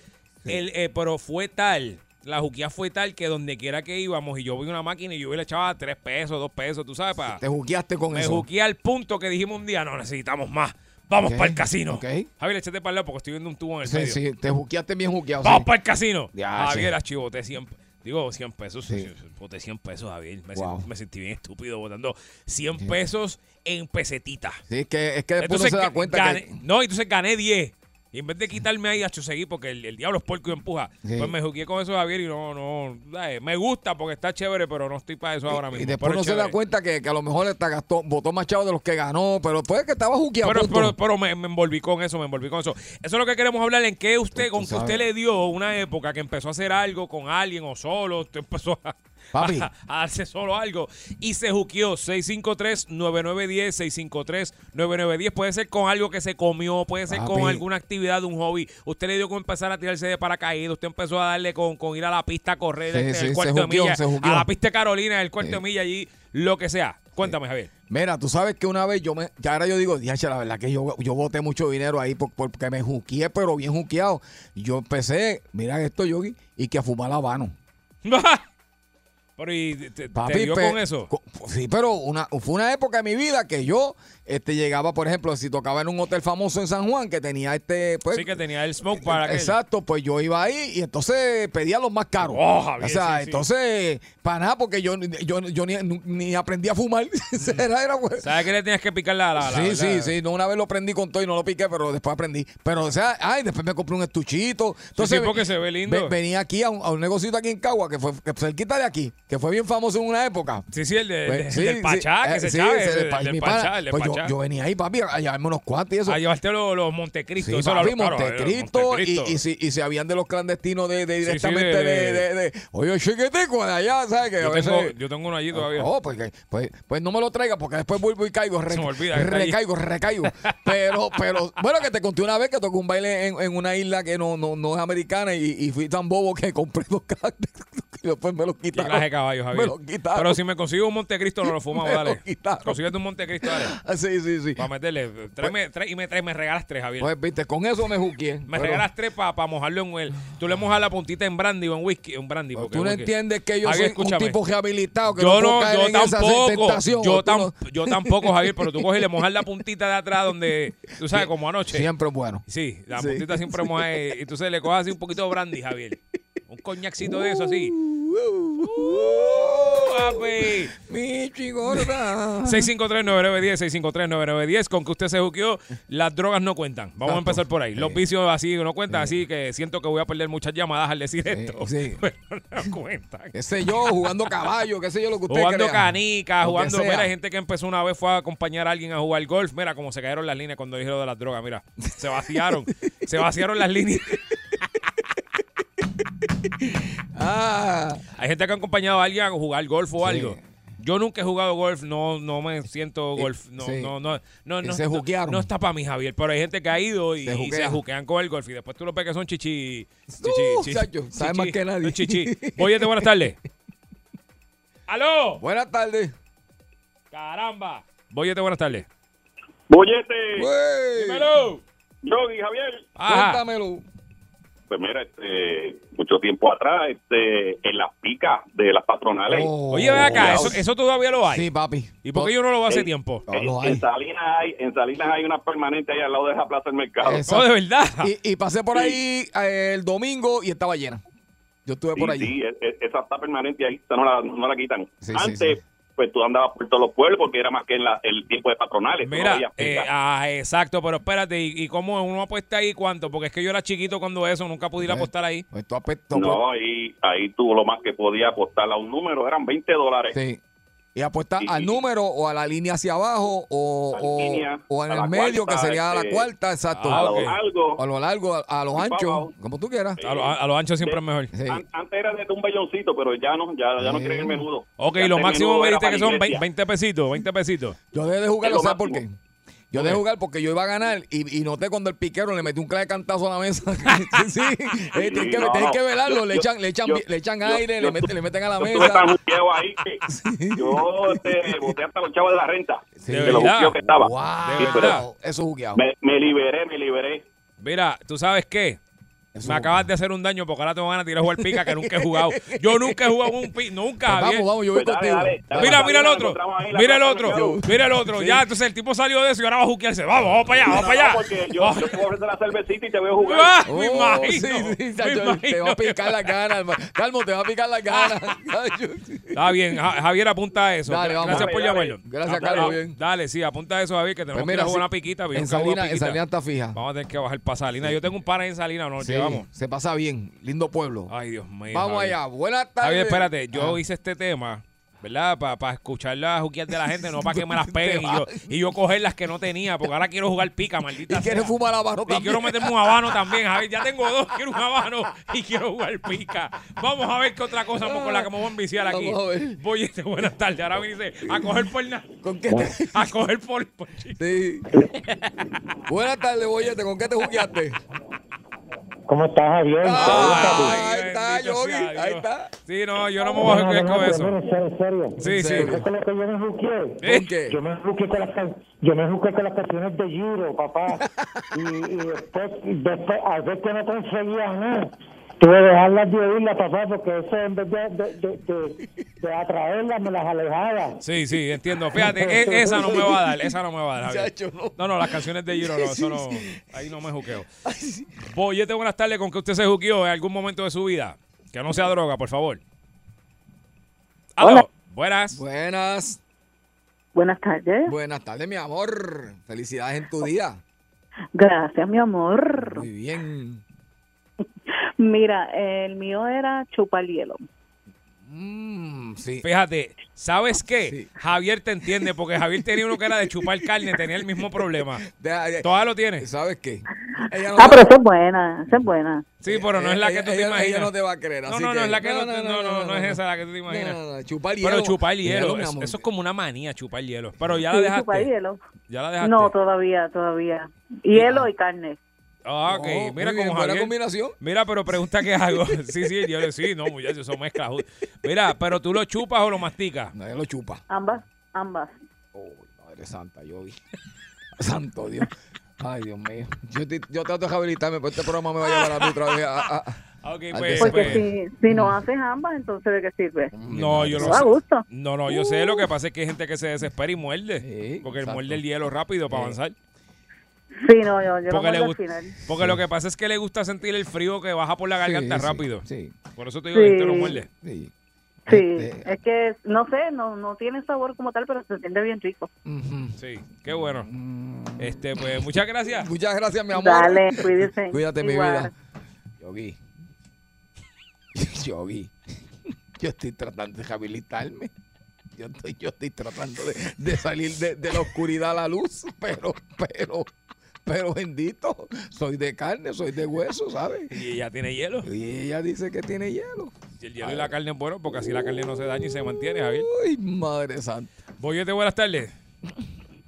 [0.43, 1.99] el, eh, pero fue tal.
[2.23, 5.19] La juquía fue tal que donde quiera que íbamos y yo vi una máquina y
[5.19, 7.39] yo le echaba tres pesos, dos pesos, tú sabes, para.
[7.39, 8.29] Te juqueaste con Me eso.
[8.29, 10.75] juqué al punto que dijimos un día, no necesitamos más.
[11.09, 11.95] Vamos para el casino.
[11.95, 12.05] ok.
[12.39, 14.13] Javier, échate para el lado porque estoy viendo un tubo en el Sí, medio.
[14.13, 15.43] sí, te juqueaste bien juqueado.
[15.43, 15.65] Vamos sí.
[15.65, 16.29] para el casino.
[16.33, 16.95] Ya, Javier, sí.
[16.95, 17.67] archivoté 100
[18.03, 18.85] Digo, 100 pesos.
[18.85, 19.07] Sí.
[19.39, 20.41] Boté 100 pesos, Javier.
[20.47, 20.83] Me, Wow.
[20.87, 22.15] me sentí bien estúpido votando
[22.47, 24.51] 100 pesos en pesetita.
[24.69, 26.51] Sí, es que, es que después uno se da cuenta gané- que...
[26.63, 27.73] No, entonces gané 10.
[28.13, 30.53] Y en vez de quitarme ahí a seguir porque el, el diablo es puerco y
[30.53, 31.15] empuja, Sí.
[31.17, 32.99] pues me jugué con eso, Javier, y no, no,
[33.41, 35.83] me gusta porque está chévere, pero no estoy para eso ahora mismo.
[35.83, 38.47] Y después es se da cuenta que, que a lo mejor está gastó, votó más
[38.47, 40.51] chavo de los que ganó, pero puede que estaba juqueado.
[40.51, 42.73] Pero, pero, pero me, me envolví con eso, me envolví con eso.
[42.75, 45.77] Eso es lo que queremos hablar, en que usted, con que usted le dio una
[45.77, 48.93] época que empezó a hacer algo con alguien o solo, usted empezó a,
[49.31, 49.59] Papi.
[49.61, 50.87] a, darse solo algo
[51.19, 55.33] y se juqueó 653-9910, 653-9910.
[55.33, 58.69] Puede ser con algo que se comió, puede ser con alguna actividad de un hobby.
[58.85, 61.97] Usted le dio con empezar a tirarse de paracaídas, usted empezó a darle con, con
[61.97, 64.45] ir a la pista a correr Sí, este, sí, el cuarto de milla, a la
[64.45, 65.55] pista de Carolina, el cuarto Sí.
[65.55, 66.99] de milla allí, lo que sea.
[67.15, 67.69] Cuéntame, Javier.
[67.89, 70.57] Mira, tú sabes que una vez yo me, ya ahora yo digo, diache, la verdad
[70.57, 74.21] que yo, yo boté mucho dinero ahí por- porque me juqueé, pero bien juqueado.
[74.55, 77.49] Yo empecé, mira esto, Yogi, y que a fumar habano.
[79.41, 81.07] Pero ¿y te, te Papi, dio pe- con eso?
[81.09, 83.95] co- Sí, pero una, fue una época de mi vida que yo
[84.25, 87.55] este, llegaba, por ejemplo, si tocaba en un hotel famoso en San Juan que tenía
[87.55, 87.97] este.
[88.03, 89.37] Pues, Sí, que tenía el smoke para aquel.
[89.37, 92.35] Exacto, pues yo iba ahí y entonces pedía los más caros.
[92.39, 93.29] Oh, Javier, o sea, sí, sí.
[93.29, 94.95] entonces, para nada, porque yo,
[95.25, 97.07] yo, yo ni, ni aprendí a fumar.
[97.57, 99.33] era, era, pues, ¿Sabes que le tenías que picar la...
[99.33, 100.21] la, la- sí, la- sí, sí.
[100.21, 102.45] No, una vez lo prendí con todo y no lo piqué, pero después aprendí.
[102.63, 104.75] Pero, o sea, ay, después me compré un estuchito.
[104.89, 105.99] Entonces, sí, porque se ve lindo.
[106.03, 108.77] ve- venía aquí a un, a un negocito aquí en Cagua, que fue que cerquita
[108.77, 110.63] de aquí, que fue bien famoso en una época.
[110.71, 112.83] Sí, sí, el, de, Pues, de- sí, del Pachá, que se sabe.
[112.83, 115.97] el, del mi Pachá, el del Pues yo, venía ahí, papi, a llevarme unos cuantos
[115.97, 116.11] y eso.
[116.13, 117.51] A llevarte los, los Montecristo.
[117.51, 120.25] Sí, eso papi, lo- claro, Montecristo, los y, y, si, y si habían de los
[120.25, 124.29] clandestinos de, de Sí, sí, directamente de- oye, chiquitico de allá, ¿sabes?
[124.29, 125.83] Que a Yo tengo, yo tengo uno allí todavía.
[125.83, 128.73] Oh, pues, que- pues, pues no me lo traiga porque después vuelvo y caigo, re-
[128.75, 130.23] Se me olvida recaigo, recaigo.
[130.65, 133.75] Pero, pero, bueno, que te conté una vez que tocó un baile en, en una
[133.75, 137.01] isla que no, no, no es americana y, y fui tan bobo que compré dos
[137.05, 137.33] cajas
[138.03, 138.89] y después me los Qué quitaron.
[138.89, 139.67] clase de caballo, Me Javier.
[139.67, 140.17] los quitaron.
[140.19, 142.21] Pero si me consigo un Montecristo, no lo fumamos, dale.
[142.63, 143.65] Consíguete un Montecristo, dale.
[144.01, 144.53] Sí, sí, sí.
[144.55, 145.09] Para meterle.
[145.33, 147.01] Tráeme, trae- y me, trae- me regalas tres, Javier.
[147.01, 148.39] Pues, viste, con eso me juqué.
[148.39, 150.13] me Pero regalas tres para mojarlo en el.
[150.39, 152.13] Tú le mojas la puntita en brandy o en whisky.
[152.15, 152.55] En brandy.
[152.55, 153.01] porque Tú no whisky.
[153.01, 154.25] entiendes que yo Javier, soy un escúchame.
[154.25, 156.79] tipo rehabilitado que yo no, no, yo tampoco.
[156.81, 159.87] Yo, Tú tam- no- yo tampoco, Javier, pero tú coges y le mojas la puntita
[159.87, 161.77] de atrás donde, tú sabes, como anoche.
[161.77, 162.43] Siempre es bueno.
[162.47, 163.07] Sí, la Sí.
[163.09, 165.99] puntita siempre moja y entonces le coges así un poquito de brandy, Javier.
[166.47, 167.71] Un coñacito de eso así.
[168.13, 168.65] Uh,
[169.97, 170.69] papi.
[170.89, 172.41] Mi chigorda.
[172.43, 174.67] 653-9910, 653-9910.
[174.67, 176.91] Con que usted se juqueó, las drogas no cuentan.
[176.95, 177.75] Vamos a empezar por ahí.
[177.75, 180.99] Los vicios así no cuentan, así que siento que voy a perder muchas llamadas al
[180.99, 181.65] decir esto.
[181.67, 181.93] sí.
[182.01, 182.15] Pero
[182.51, 183.31] no cuentan.
[183.31, 185.71] Qué sé yo, jugando caballo, qué sé yo lo que usted Jugando crea.
[185.71, 186.79] canica, Lo jugando.
[186.79, 189.53] Mira, gente que empezó una vez fue a acompañar a alguien a jugar golf.
[189.53, 191.43] Mira cómo se cayeron las líneas cuando dijeron de las drogas.
[191.43, 191.63] Mira,
[191.97, 192.65] se vaciaron.
[193.05, 194.01] se vaciaron las líneas.
[197.23, 200.17] Ah, Hay gente que ha acompañado a alguien a jugar golf o Sí.
[200.17, 200.37] algo.
[200.83, 203.81] Yo nunca he jugado golf, no, no me siento golf, no, sí.
[203.83, 205.29] no, no, no, no, se no- juquearon.
[205.31, 207.67] no está para mí, Javier, pero hay gente que ha ido y Se y se,
[207.67, 210.31] juquean con el golf y después tú lo ves que son chichi, chichi,
[210.63, 211.81] chichi- chacho, sabe más que nadie.
[211.83, 212.25] no, chichi.
[212.57, 213.35] Oye, buenas tardes.
[214.87, 215.39] ¡Aló!
[215.39, 216.11] buenas tardes.
[217.11, 217.83] ¡Caramba!
[218.09, 218.85] Boyete, buenas tardes.
[219.69, 221.61] Bollete, Güey, ¡Dímelo!
[222.01, 222.85] Yogi, Javier.
[222.95, 223.31] Ajá.
[223.31, 223.79] Cuéntamelo.
[224.67, 229.43] Pues mira, este, mucho tiempo atrás, este, en las picas de las patronales.
[229.47, 231.39] Oh, Oye, ven acá, eso, eso todavía lo hay.
[231.39, 231.85] Sí, papi.
[232.03, 233.23] ¿Y por qué yo no lo veo hace Eh, tiempo?
[233.31, 233.75] En, lo en hay.
[233.77, 237.11] Salinas hay, en Salinas hay una permanente ahí al lado de esa plaza del mercado.
[237.11, 237.37] Eso.
[237.37, 237.85] Oh, de verdad.
[238.23, 241.01] Y, y pasé por ahí eh, el domingo y estaba llena.
[241.65, 242.25] Yo estuve Sí, por allí.
[242.25, 244.85] sí, e- e- esa está permanente ahí, esa no la, no la quitan.
[244.99, 245.65] Sí, sí, Antes, sí.
[246.01, 248.49] Pues tú andabas por todos los pueblos porque era más que en la- el tiempo
[248.49, 249.07] de patronales.
[249.07, 253.11] no Mira, eh, ah, exacto, pero espérate, ¿y, y cómo uno apuesta ahí cuánto?
[253.11, 255.43] Porque es que yo era chiquito cuando eso, nunca pude ir a apostar ahí.
[255.43, 255.75] Pues tú
[256.27, 260.13] no, ahí, ahí tú lo más que podía apostar a un número eran 20 dólares.
[260.15, 260.39] Sí.
[260.93, 261.65] Y apuestas Sí, al sí.
[261.65, 265.45] número o a la línea hacia abajo o, o, línea, o en a el medio
[265.45, 266.93] cuarta, que sería la este, cuarta, exacto.
[266.93, 267.81] a lo largo.
[267.81, 269.95] A lo largo, a, a lo para ancho, como tú quieras.
[270.05, 271.27] A, lo, a lo ancho siempre es mejor.
[271.49, 274.65] An- antes era de un belloncito, pero ya no, ya, ya no quieren el menudo.
[274.75, 276.39] Ok, Ya lo el máximo me dijiste que son iglesia.
[276.41, 277.77] 20 pesitos, 20 pesitos.
[277.93, 279.07] Yo dejé de jugar, Es lo ¿sabes por qué?
[279.71, 282.35] Yo dejé de jugar porque yo iba a ganar y, y noté cuando el piquero
[282.35, 283.73] le metió un clave cantazo a la mesa.
[284.27, 284.41] sí, sí.
[284.95, 285.71] Eh, tienes que, no, tienes no.
[285.71, 288.15] que velarlo, Yo- le yo- echan, le echan, yo- le echan aire, yo le, meten,
[288.15, 289.03] le meten a la tan mesa.
[289.07, 289.99] juqueado ahí que
[290.57, 292.81] yo este, boté hasta los chavos de la renta.
[293.07, 293.53] De de lo verdad.
[293.53, 294.07] juqueado que estaba.
[294.07, 294.63] Wow, Sí,
[295.23, 295.75] eso es jugueado.
[295.77, 297.23] me, me liberé, me liberé.
[297.59, 298.79] Mira, ¿tú sabes qué?
[299.47, 301.63] Me acabas de hacer un daño porque ahora tengo ganas de ir a jugar pica
[301.63, 302.31] que nunca he jugado.
[302.59, 304.33] Yo nunca he jugado un pica, nunca, Pues Javier.
[304.41, 305.15] vamos, vamos, yo voy Pues contigo.
[305.15, 305.61] dale, dale.
[305.61, 306.33] Mira, mira el otro.
[306.77, 307.59] Mira el otro.
[307.67, 308.19] Mira el otro.
[308.19, 308.25] Sí.
[308.25, 310.03] Ya, entonces el tipo salió de eso y ahora va a juquearse.
[310.03, 311.07] Vamos, vamos para allá, vamos para allá.
[311.13, 313.39] No, porque yo, yo puedo ofrecer la cervecita y te veo jugar.
[313.41, 314.31] Ah, Oh, me imagino.
[314.31, 316.83] sí, sí, me Sacho, te va a picar la cara, hermano.
[316.93, 318.19] Calmo, te va a picar la cara.
[318.19, 318.91] Sacho.
[319.27, 320.91] Está bien, Ja- Javier, apunta a eso.
[320.91, 321.27] Dale, vamos.
[321.27, 321.87] Gracias Dale, por dale.
[321.87, 321.99] llamarlo.
[322.11, 322.95] Gracias, Ah, Carlos, ah, bien.
[322.97, 325.25] Dale, sí, apunta a eso, Javier, que tenemos Pues que a jugar una piquita.
[325.27, 326.05] bien, en nunca he jugado Salina, en piquita.
[326.07, 326.67] Salina está fija.
[326.73, 327.91] Vamos a tener que bajar para Salina.
[327.91, 329.47] Yo tengo un pana en Salina, nos Sí, llevamos.
[329.51, 331.07] se pasa bien, lindo pueblo.
[331.11, 331.71] Ay, Dios mío.
[331.73, 332.83] Vamos allá, buenas tardes.
[332.89, 333.79] Javier, espérate, yo Ah.
[333.79, 334.63] hice este tema,
[335.01, 335.35] ¿verdad?
[335.39, 338.25] Para escuchar las juqueas de la gente, no para que me las peguen y yo,
[338.49, 341.39] y yo coger las que no tenía, porque ahora quiero jugar pica, maldita Y quieres
[341.41, 341.47] sea.
[341.47, 342.21] fumar habano Y también.
[342.21, 343.71] quiero meterme un habano también, Javier.
[343.71, 345.01] Ya tengo dos, quiero un habano
[345.33, 346.51] y quiero jugar pica.
[346.79, 349.05] Vamos a ver qué otra cosa con la que me voy a enviciar aquí.
[349.11, 349.57] Vamos a ver.
[349.57, 350.59] Voy, este, buenas tardes.
[350.59, 352.03] Ahora me dice, a coger por nada.
[352.21, 352.67] ¿Con qué te...
[352.93, 353.67] A coger por...
[353.71, 354.59] por Sí.
[355.89, 357.71] buenas tardes, boyete, ¿con qué te jugueaste?
[359.11, 359.83] ¿Cómo estás, Javier?
[359.89, 362.47] Ah, ahí está, Yogi, ahí está.
[362.63, 364.27] Sí, no, yo no me voy a jugar con eso.
[364.29, 365.13] En serio, en serio.
[365.17, 365.43] Sí, ¿En sí.
[365.43, 365.79] serio?
[365.79, 367.49] ¿Sabes lo que yo me qué?
[367.51, 367.75] Yo me
[368.07, 368.29] con las,
[368.79, 370.97] yo me con las canciones de Giro, papá.
[371.57, 374.91] y, y después, después, a ver que no conseguía nada,
[375.41, 378.89] tuve que dejarlas de oírlas, papá, porque eso en vez de, de, de, de-
[379.21, 381.01] de atraerlas, me las alejaba.
[381.01, 381.89] Sí, sí, entiendo.
[381.91, 384.13] Fíjate, e- esa no me va a dar, esa no me va a dar.
[384.13, 384.71] Chacho, no.
[384.77, 386.29] No, no, las canciones de Giro, no, eso no,
[386.73, 387.43] ahí no me juqueo.
[388.35, 391.17] Boyete, buenas tardes, ¿con que usted se juqueó en algún momento de su vida?
[391.51, 392.59] Que no sea droga, por favor.
[394.35, 394.65] Aló, Hola.
[394.93, 395.37] buenas.
[395.37, 396.21] Buenas.
[397.13, 397.89] Buenas tardes.
[397.89, 399.33] Buenas tardes, mi amor.
[399.47, 400.55] Felicidades en tu día.
[401.33, 402.77] Gracias, mi amor.
[402.77, 403.61] Muy bien.
[404.97, 407.35] Mira, el mío era chupar hielo.
[408.33, 409.41] Mm, sí.
[409.43, 410.89] Fíjate, ¿sabes qué?
[410.89, 411.07] Sí.
[411.15, 414.49] Javier te entiende, porque Javier tenía uno que era de chupar carne, tenía el mismo
[414.49, 414.99] problema.
[415.61, 416.25] Todavía lo tiene.
[416.27, 416.81] ¿Sabes qué?
[417.29, 419.23] Ella no Ah, pero esa es buena, esa es buena.
[419.41, 420.67] Sí, pero no es la que ella- tú te ella- imaginas.
[420.69, 421.43] Ella no te va a creer.
[421.43, 423.25] No, así no, no, que- es la que no, te- no, no, no es esa
[423.25, 423.93] la que tú te imaginas.
[423.95, 424.69] No, no, no, chupar hielo.
[424.69, 425.83] Pero chupar hielo, amor.
[425.83, 427.33] eso es como una manía, chupar hielo.
[427.37, 428.01] Pero ya la Sí, dejaste.
[428.03, 428.59] chupar hielo.
[428.87, 429.29] Ya la dejaste.
[429.29, 430.69] No, todavía, todavía.
[431.03, 431.97] Hielo y carne.
[432.43, 433.13] Ah, ok.
[433.15, 433.79] Mira como Javier.
[433.79, 434.31] combinación.
[434.39, 435.65] Mira, pero pregunta qué hago.
[435.87, 437.69] sí, sí, yo le sí, no, muchachos, eso mezcla.
[437.69, 437.85] ju-
[438.23, 440.13] Mira, pero tú lo chupas o lo masticas.
[440.15, 440.81] No, ella lo chupa.
[440.87, 441.23] Ambas,
[441.53, 441.89] ambas.
[442.33, 442.49] Oh,
[442.85, 443.73] madre santa, yo vi.
[444.59, 445.27] Santo Dios.
[445.83, 446.45] Ay, Dios mío.
[446.69, 449.11] Yo, te- yo trato de rehabilitarme, pero este programa me va a llevar a mí
[449.11, 449.45] otra vez.
[449.45, 449.83] a- a-
[450.23, 451.13] Ok, Al pues, Porque pues,
[451.61, 453.49] si, si no haces ambas, entonces ¿de qué sirve?
[453.53, 454.43] No, yo no sé.
[454.43, 454.85] gusto.
[454.89, 455.65] No, no, yo sé.
[455.65, 457.59] Lo que pasa es que hay gente que se desespera y muerde.
[457.59, 458.35] Sí, porque exacto.
[458.35, 459.71] muerde el hielo rápido para avanzar.
[460.87, 462.25] Sí, no, yo, Porque, le final.
[462.47, 464.97] porque lo que pasa es que le gusta sentir el frío que baja por la
[464.97, 465.81] garganta Sí, sí, rápido.
[465.85, 467.49] Sí, Por eso te digo que te lo muerde.
[467.63, 467.91] sí.
[468.49, 472.01] Sí, Este, es que, no sé, no, no tiene sabor como tal, pero se siente
[472.01, 472.49] bien rico.
[473.17, 474.03] Sí, qué bueno.
[474.09, 474.63] Mm.
[474.79, 476.09] Este, pues, muchas gracias.
[476.09, 476.85] Muchas gracias, mi amor.
[476.85, 477.91] Dale, cuídese.
[477.91, 478.71] Cuídate, mi vida.
[479.39, 479.77] Yogi.
[481.65, 482.09] Yogi.
[482.99, 484.71] Yo estoy tratando de rehabilitarme.
[485.37, 489.05] Yo estoy, yo estoy tratando de, de salir de, de la oscuridad a la luz,
[489.19, 490.25] pero, pero,
[490.85, 494.11] pero bendito, soy de carne, soy de hueso, ¿sabes?
[494.11, 495.03] Y ella tiene hielo.
[495.13, 496.71] Y ella dice que tiene hielo.
[497.01, 499.05] Y el hielo y la carne es bueno porque así la carne no se daña
[499.05, 499.83] y se mantiene, Javier.
[500.05, 501.11] Uy, madre santa.
[501.39, 502.31] Boyete, buenas tardes.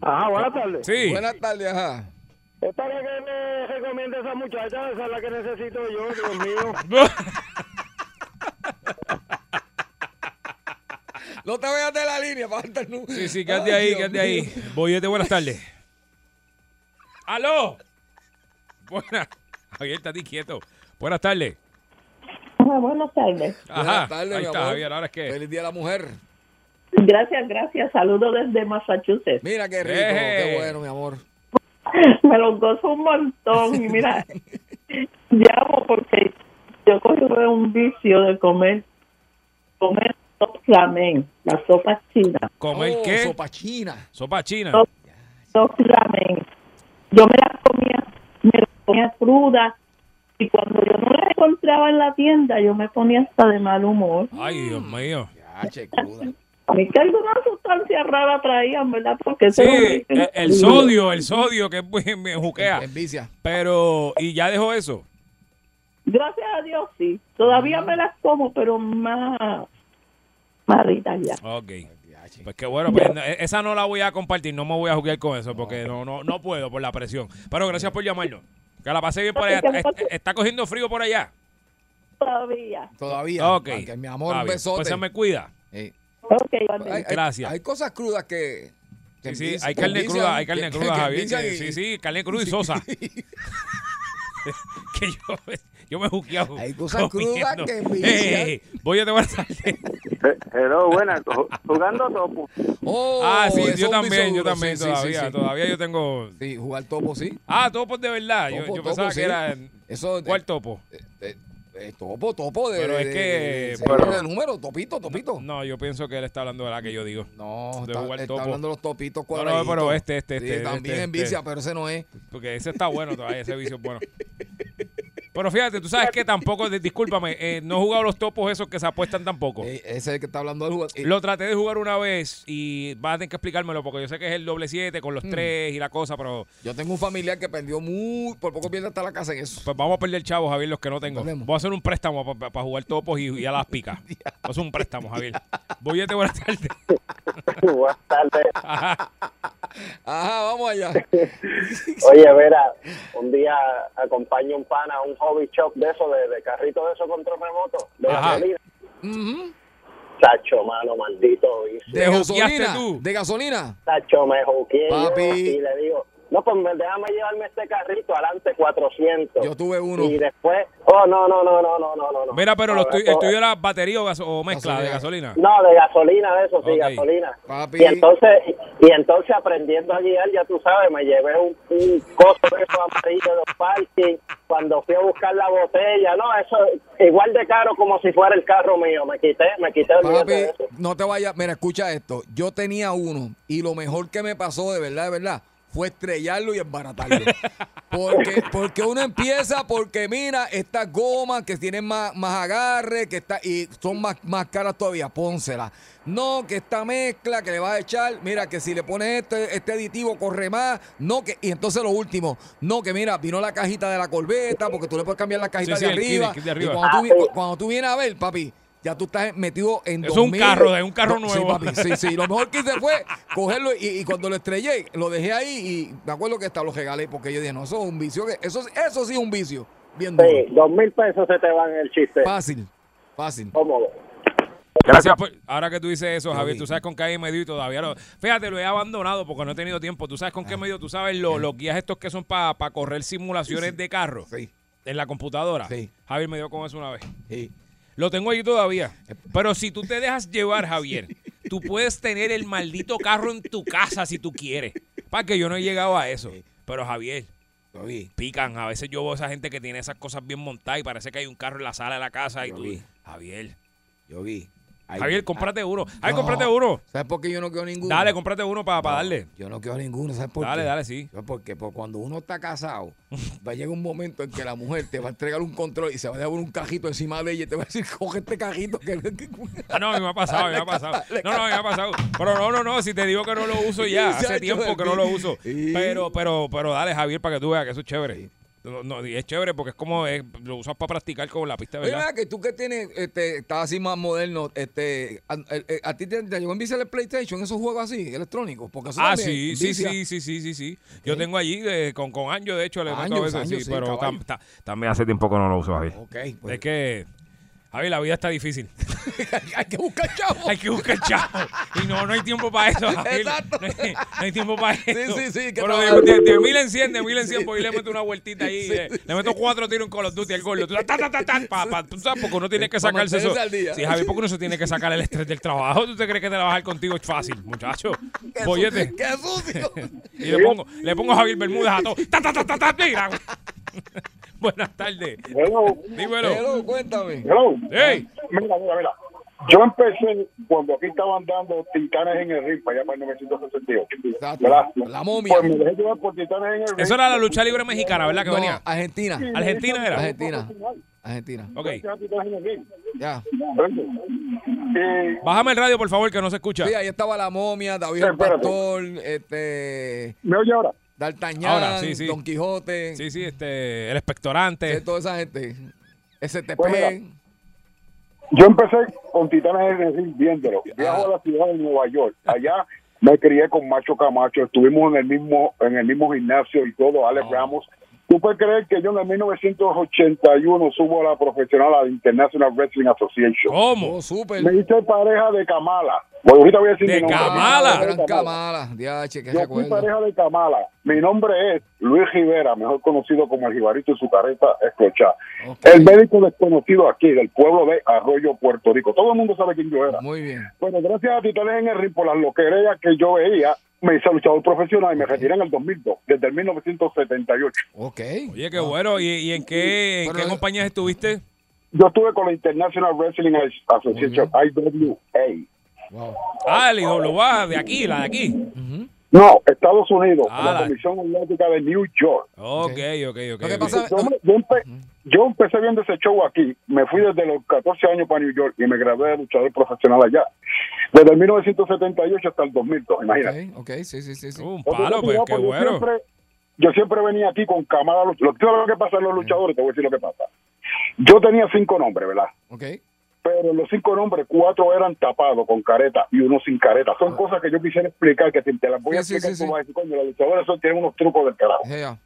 [0.01, 0.85] Ajá, buenas tardes.
[0.85, 1.09] Sí.
[1.11, 2.09] Buenas tardes, ajá.
[2.61, 6.99] Es la que me recomienda esa muchacha, esa es la que necesito yo, Dios mío.
[11.45, 14.19] No te vayas de la línea para darte el nu- Sí, sí, quédate ahí, quédate
[14.19, 14.53] ahí.
[14.75, 15.61] Boyete, buenas tardes.
[17.25, 17.77] ¡Aló!
[18.89, 19.27] Buenas.
[19.77, 20.59] Javier, estate quieto.
[20.99, 21.57] Buenas tardes.
[22.57, 23.61] buenas tardes.
[23.69, 23.83] Ajá.
[23.83, 24.69] Buenas tardes, ahí mi está, amor.
[24.71, 24.93] Javier.
[24.93, 25.31] Ahora es que.
[25.31, 26.05] Feliz Día de la Mujer.
[26.91, 27.91] Gracias, gracias.
[27.91, 29.43] Saludos desde Massachusetts.
[29.43, 31.17] Mira qué rico, qué bueno, mi amor.
[32.23, 33.75] Me los gozo un montón.
[33.75, 34.25] Y mira,
[35.31, 36.33] llamo porque
[36.85, 38.83] yo cogí un vicio de comer,
[39.79, 42.39] comer top ramen, la sopa china.
[42.57, 43.17] ¿Comer Oh, qué?
[43.19, 44.07] Sopa china.
[44.11, 44.71] Sopa china.
[45.53, 46.45] Ramen.
[47.15, 48.03] Yo me la comía,
[48.41, 49.75] me la comía cruda
[50.39, 53.85] y cuando yo no la encontraba en la tienda, yo me ponía hasta de mal
[53.85, 54.27] humor.
[54.39, 55.29] Ay, Dios mío.
[55.35, 56.31] Ya, che, cruda.
[56.65, 59.17] A mí que alguna sustancia rara traían, ¿verdad?
[59.23, 61.83] Porque Sí, que- el, el sodio, el sodio que
[62.15, 62.79] me juquea.
[62.83, 63.29] Envicia.
[63.41, 65.03] Pero, ¿y ya dejó eso?
[66.05, 67.19] Gracias a Dios, sí.
[67.37, 69.67] Todavía me las como, pero más
[70.65, 71.35] maritas ya.
[71.43, 71.71] Ok.
[72.43, 74.95] Pues qué bueno, pues, no, esa no la voy a compartir, no me voy a
[74.95, 77.29] jugar con eso porque no, no, no puedo por la presión.
[77.49, 78.41] Pero gracias por llamarnos.
[78.83, 79.61] Que la pasé bien por allá.
[80.09, 81.31] ¿Está, cogiendo frío por allá?
[82.19, 82.89] Todavía.
[82.99, 83.53] Todavía.
[83.53, 83.69] Ok.
[83.83, 84.77] Ok, mi amor, un besote.
[84.77, 85.51] Pues se me cuida.
[85.71, 85.93] Sí.
[86.21, 87.51] Ok, Hay, hay- Gracias.
[87.51, 88.71] Hay cosas crudas que.
[89.23, 91.57] Sí, sí, hay carne cruda, hay carne cruda, Javier.
[91.57, 92.83] sí, sí, carne cruda y sosa.
[94.99, 95.35] que yo,
[95.89, 96.57] yo me he juqueado.
[96.57, 98.13] Hay cosas crudas que envician.
[98.47, 99.45] Ey, voy a te.
[100.53, 101.21] Hello, buenas.
[101.65, 102.49] Jugando topo.
[102.85, 105.31] Oh, ah, sí, yo también, yo también, sí, sí, sí, todavía, sí.
[105.31, 106.29] todavía yo tengo...
[106.39, 107.37] Sí, jugar topo, sí.
[107.47, 109.19] Ah, topos de verdad, yo, Topo, yo topo, pensaba sí.
[109.19, 109.55] que era...
[109.87, 110.79] Eso, ¿Cuál topo?
[111.21, 111.35] eh,
[111.75, 112.69] eh, topo, topo.
[112.71, 115.41] De, Pero es que- de- de- pero- de número, topito, topito.
[115.41, 117.25] No, yo pienso que él está hablando de la que yo digo.
[117.35, 118.41] No, de está, jugar está topo.
[118.41, 119.65] hablando de los topitos No, cuadraditos.
[119.65, 120.59] no, pero este, este, Sí, este.
[120.63, 121.49] también este, en vicia, este.
[121.49, 122.05] pero ese no es.
[122.31, 123.99] Porque ese está bueno todavía, ese vicio es bueno.
[125.33, 128.67] Pero fíjate, tú sabes que tampoco, di- discúlpame, eh, no he jugado los topos esos
[128.67, 129.63] que se apuestan tampoco.
[129.65, 130.91] Eh, ese es el que está hablando del jugador.
[130.95, 134.07] Eh, Lo traté de jugar una vez y vas a tener que explicármelo porque yo
[134.07, 136.93] sé que es el doble siete con los tres y la cosa, pero Yo tengo
[136.93, 138.35] un familiar que perdió muy.
[138.35, 139.61] Por poco pierde hasta la casa en eso.
[139.65, 141.21] pues vamos a perder chavos, Javier, los que no tengo.
[141.21, 141.45] Perdemos.
[141.47, 143.99] Voy a hacer un préstamo para jugar topos y, y a las picas.
[144.07, 145.33] Voy a hacer un préstamo, Javier.
[145.79, 146.59] Voy a te buenas tardes.
[147.61, 148.45] Buenas tardes.
[148.55, 149.09] Ajá.
[150.05, 150.91] Ajá, vamos allá.
[152.11, 152.73] Oye, Vera,
[153.15, 153.55] un día
[153.95, 157.39] acompaño un pana a un hobby shop de eso, de, de carrito de eso control
[157.41, 158.33] remoto, de Ajá.
[158.35, 158.57] gasolina.
[159.03, 159.51] Ujú.
[160.21, 161.91] Tacho, mano, maldito vicio.
[161.93, 162.73] De ¿Te juqueaste gasolina.
[162.73, 162.99] tú?
[163.01, 163.75] De gasolina.
[163.83, 165.21] Tacho, me juqué Papi.
[165.21, 169.45] y le digo, no, pues me- déjame llevarme este carrito adelante 400.
[169.45, 170.03] Yo tuve uno.
[170.03, 172.25] Y después, oh, no, no, no, no, no, no, no.
[172.25, 172.33] no.
[172.33, 175.29] Mira, pero No, tu- el tuyo era batería o, gaso- o mezcla de Gasolina.
[175.29, 175.33] gasolina.
[175.61, 177.37] No, de gasolina, de eso, sí, gasolina.
[177.47, 177.81] Papi.
[177.81, 178.29] Y entonces,
[178.79, 182.79] y entonces aprendiendo a guiar, ya tú sabes, me llevé un, un coso de esos
[182.91, 184.17] amarillos de los parking
[184.47, 186.15] cuando fui a buscar la botella.
[186.15, 186.57] No, eso
[186.99, 189.05] igual de caro como si fuera el carro mío.
[189.05, 190.65] Me quité, me quité el Papi, de eso.
[190.79, 191.35] no te vayas.
[191.37, 192.23] Mira, escucha esto.
[192.33, 195.41] Yo tenía uno y lo mejor que me pasó, de verdad, de verdad,
[195.73, 197.25] fue estrellarlo y embaratarlo.
[197.89, 203.39] Porque, porque uno empieza, porque mira, estas gomas que tienen más, más agarre, que está,
[203.43, 205.71] y son más, más caras todavía, pónselas.
[206.05, 209.55] No, que esta mezcla que le vas a echar, mira, que si le pones este,
[209.55, 213.53] este aditivo corre más, no, que, y entonces lo último, no, que mira, vino la
[213.53, 215.99] cajita de la corbeta, porque tú le puedes cambiar la cajita Sí, sí, de el
[215.99, 216.27] kit, arriba.
[216.27, 218.51] el kit de Y cuando, tú, Ah, cuando tú vienes a ver, papi,
[218.83, 220.39] ya tú estás metido en Es un 2000.
[220.41, 221.59] carro, de un carro No, nuevo.
[221.59, 222.15] Sí, papi, sí, sí.
[222.15, 225.57] Lo mejor que hice fue cogerlo y, y cuando lo estrellé, lo dejé ahí
[225.89, 228.25] y me acuerdo que hasta lo regalé porque yo dije, no, eso es un vicio.
[228.25, 229.65] que Eso, eso sí es un vicio.
[229.97, 230.27] Bien duro.
[230.29, 232.23] Sí, dos mil pesos se te van en el chiste.
[232.23, 232.67] Fácil,
[233.15, 233.51] fácil.
[233.51, 233.87] Cómodo.
[234.85, 236.59] Gracias por, ahora que tú dices eso, Javier, vi.
[236.59, 239.55] tú sabes con qué medio y todavía lo, fíjate, lo he abandonado porque no he
[239.55, 240.09] tenido tiempo.
[240.09, 240.49] Tú sabes con Ah.
[240.49, 244.25] qué medio, tú sabes lo- los guías estos que son para correr simulaciones de carro
[244.29, 244.49] Sí,
[244.83, 245.67] en la computadora.
[245.69, 245.89] Sí.
[246.05, 247.01] Javier me dio con eso una vez.
[247.29, 247.49] sí.
[247.95, 248.95] Lo tengo allí todavía.
[249.33, 251.15] Pero si tú te dejas llevar, Javier,
[251.49, 254.73] tú puedes tener el maldito carro en tu casa si tú quieres.
[255.09, 256.31] Para que yo no he llegado a eso.
[256.65, 257.25] Pero Javier,
[258.15, 258.57] pican.
[258.57, 261.11] A veces yo veo a esa gente que tiene esas cosas bien montadas y parece
[261.11, 262.81] que hay un carro en la sala de la casa y tú, vi.
[263.05, 263.55] Javier,
[264.07, 264.47] Yo vi.
[264.87, 265.85] Ay, Javier, cómprate uno.
[266.01, 266.17] Ay, no.
[266.17, 266.81] cómprate uno.
[266.91, 267.95] ¿Sabes por qué yo no quiero ninguno?
[267.95, 269.27] Dale, cómprate uno para No, darle.
[269.37, 270.49] Yo no quiero ninguno, ¿sabes por qué?
[270.49, 271.07] Dale, dale, sí.
[271.11, 271.55] ¿Sabes por qué?
[271.55, 272.93] Porque cuando uno está casado,
[273.47, 275.91] va a llegar un momento en que la mujer te va a entregar un control
[275.93, 277.85] y se va a dejar un cajito encima de ella y te va a decir,
[277.97, 278.99] coge este cajito que...
[279.69, 281.03] Ah, no, a mí me ha pasado, a mí me ha pasado.
[281.23, 281.91] No, no, a mí me ha pasado.
[282.17, 284.85] Pero no, no, no, si te digo que no lo uso ya, hace tiempo que
[284.85, 285.37] no lo uso.
[285.43, 288.29] Pero, pero, pero dale, Javier, para que tú veas que eso es chévere.
[288.63, 291.57] No, no, y es chévere porque es como, es- lo usas para practicar con la
[291.57, 291.97] pista, ¿verdad?
[291.97, 296.07] mira, que tú que tienes, este, estás así más moderno, este, a, a- a ti
[296.07, 299.73] te, te llegó en el PlayStation, esos juegos así, electrónicos, porque eso Ah, sí, sí,
[299.73, 300.77] sí, sí, sí, sí, sí.
[301.03, 303.65] Yo tengo allí de- con, con Anjo, de hecho, le meto a veces, años, sí,
[303.65, 305.93] sí, pero tam- ta- también hace tiempo que no lo uso, Javier.
[305.97, 307.05] Ok, pues Es que,
[307.73, 308.69] Javier, la vida está difícil.
[309.55, 310.47] hay que buscar chavos.
[310.47, 311.39] Hay que buscar chavo.
[311.83, 313.21] Y no, no hay tiempo para eso, Javier.
[313.21, 313.57] Exacto.
[313.59, 315.17] No hay, no hay tiempo para eso.
[315.17, 316.03] sí, sí, que Pero de, trabajar.
[316.03, 317.45] de- de mil en cien, de mil en cien, Sí.
[317.45, 318.67] pues le meto una vueltita ahí.
[318.67, 320.67] Sí, eh, le meto cuatro tiros en Call of Duty al gordo.
[320.67, 323.33] Tú, ta, ta, ta, ta, pa, pa, tú sabes, porque uno tiene que sacarse eso.
[323.75, 325.85] Sí, Javier, porque uno se tiene que sacar el estrés del trabajo.
[325.85, 327.91] ¿Tú te crees que dejar contigo es fácil, muchacho?
[328.35, 328.89] Qué Bollete.
[328.91, 329.73] sucio, ¡Qué sucio!
[330.19, 331.95] Y le pongo, le pongo a Javier Bermúdez a todo.
[332.07, 333.09] Ta, ta, ta, ta, ta, mira.
[334.43, 335.17] Buenas tardes.
[335.29, 335.77] Hello.
[335.87, 336.29] Dímelo.
[336.29, 337.23] Hello, cuéntame.
[337.25, 337.55] Hello.
[337.71, 338.05] ¡Ey!
[338.29, 338.91] Mira, mira, mira.
[339.49, 343.87] Yo empecé cuando aquí estaban dando Titanes en el ring, para allá para el 1968.
[344.39, 344.65] ¿verdad?
[344.75, 345.35] La momia.
[345.39, 346.79] Pues me dejé llevar por Titanes en el ring.
[346.79, 348.23] Eso era la lucha libre mexicana, ¿verdad?
[348.23, 348.61] Que No, venía.
[348.63, 349.19] Argentina.
[349.33, 349.95] Argentina era.
[349.97, 350.49] Argentina.
[351.03, 351.49] Argentina.
[351.55, 351.67] Ok.
[352.99, 353.21] Ya.
[355.23, 356.65] Bájame el radio, por favor, que no se escucha.
[356.65, 358.17] Sí, ahí estaba la momia, David el.
[358.17, 360.15] Pastor, este.
[360.23, 360.71] ¿Me oye ahora?
[360.97, 362.05] D'Artagnan, Ahora, sí, sí.
[362.05, 362.95] Don Quijote.
[362.95, 364.77] Sí, sí, este, el expectorante.
[364.77, 365.55] Sí, toda esa gente.
[366.21, 366.55] STP.
[366.55, 366.91] Pues mira,
[368.31, 368.77] Yo empecé
[369.11, 370.63] con Titanes el ring viéndolo.
[370.77, 372.15] Viajo a la ciudad de Nueva York.
[372.25, 372.65] Allá
[373.01, 374.43] me crié con Macho Camacho.
[374.43, 377.07] Estuvimos en el mismo en el mismo gimnasio y todo.
[377.07, 377.67] Alex Ramos.
[378.13, 382.51] ¿Tú puedes creer que yo en el 1981 subo a la profesional a la International
[382.53, 383.51] Wrestling Association?
[383.51, 383.97] ¿Cómo?
[384.43, 385.95] Me hice pareja de Kamala.
[386.21, 387.17] Bueno, ahorita voy a decir De mi nombre.
[387.17, 388.05] Kamala.
[388.07, 388.67] Kamala.
[388.75, 389.69] Diache, qué Yo fui recuerdo.
[389.69, 390.57] pareja de Kamala.
[390.83, 395.15] Mi nombre es Luis Rivera, mejor conocido como el Jibarito y su careta escrochada.
[395.63, 398.93] El médico desconocido aquí, del pueblo de Arroyo, Puerto Rico.
[398.93, 400.01] Todo el mundo sabe quién yo era.
[400.01, 400.43] Muy bien.
[400.59, 404.09] Bueno, gracias a Titanes en el ring por las loquerías que yo veía, me hice
[404.11, 407.61] luchador profesional y me retiré en el 2002, desde el 1978.
[407.75, 407.99] Ok.
[408.31, 408.99] Oye, qué bueno.
[408.99, 411.19] ¿Y, y en qué, en qué compañías estuviste?
[411.71, 413.33] Yo estuve con la International Wrestling
[413.67, 414.97] Association, IWA.
[416.47, 418.33] Ah, el IWA, de aquí, la de aquí.
[419.11, 422.27] No, Estados Unidos, Ah, la la- Comisión Atlética de New York.
[422.35, 422.71] Ok,
[423.09, 423.41] ok, ok.
[423.89, 424.63] Yo, me- yo empe-
[425.05, 428.55] yo empecé viendo ese show aquí, me fui desde los 14 años para New York
[428.57, 430.23] y me gradué de luchador profesional allá.
[430.93, 433.49] Desde el 1978 hasta el 2002, imagínate.
[433.55, 434.31] Ok, sí, sí, sí.
[434.31, 434.41] sí.
[434.41, 435.69] Un Otra palo, pues, qué yo bueno.
[435.69, 436.01] siempre-
[436.57, 438.03] Yo siempre venía aquí con cámara.
[438.05, 439.55] Lo, ¿tú lo que pasa en los luchadores?
[439.55, 440.25] Te voy a decir lo que pasa.
[440.97, 442.27] Yo tenía cinco nombres, ¿verdad?
[442.49, 442.63] Ok.
[443.23, 446.91] Pero los cinco nombres, cuatro eran tapados con careta y uno sin careta.
[446.99, 449.03] Son cosas que yo quisiera explicar, que si te las voy a Ah.
[449.03, 449.51] Sí, sí, explicar, sí, tú sí.
[449.51, 451.63] vas a decir, coño, los luchadores esos tienen unos trucos del carajo.
[451.67, 451.97] Ya.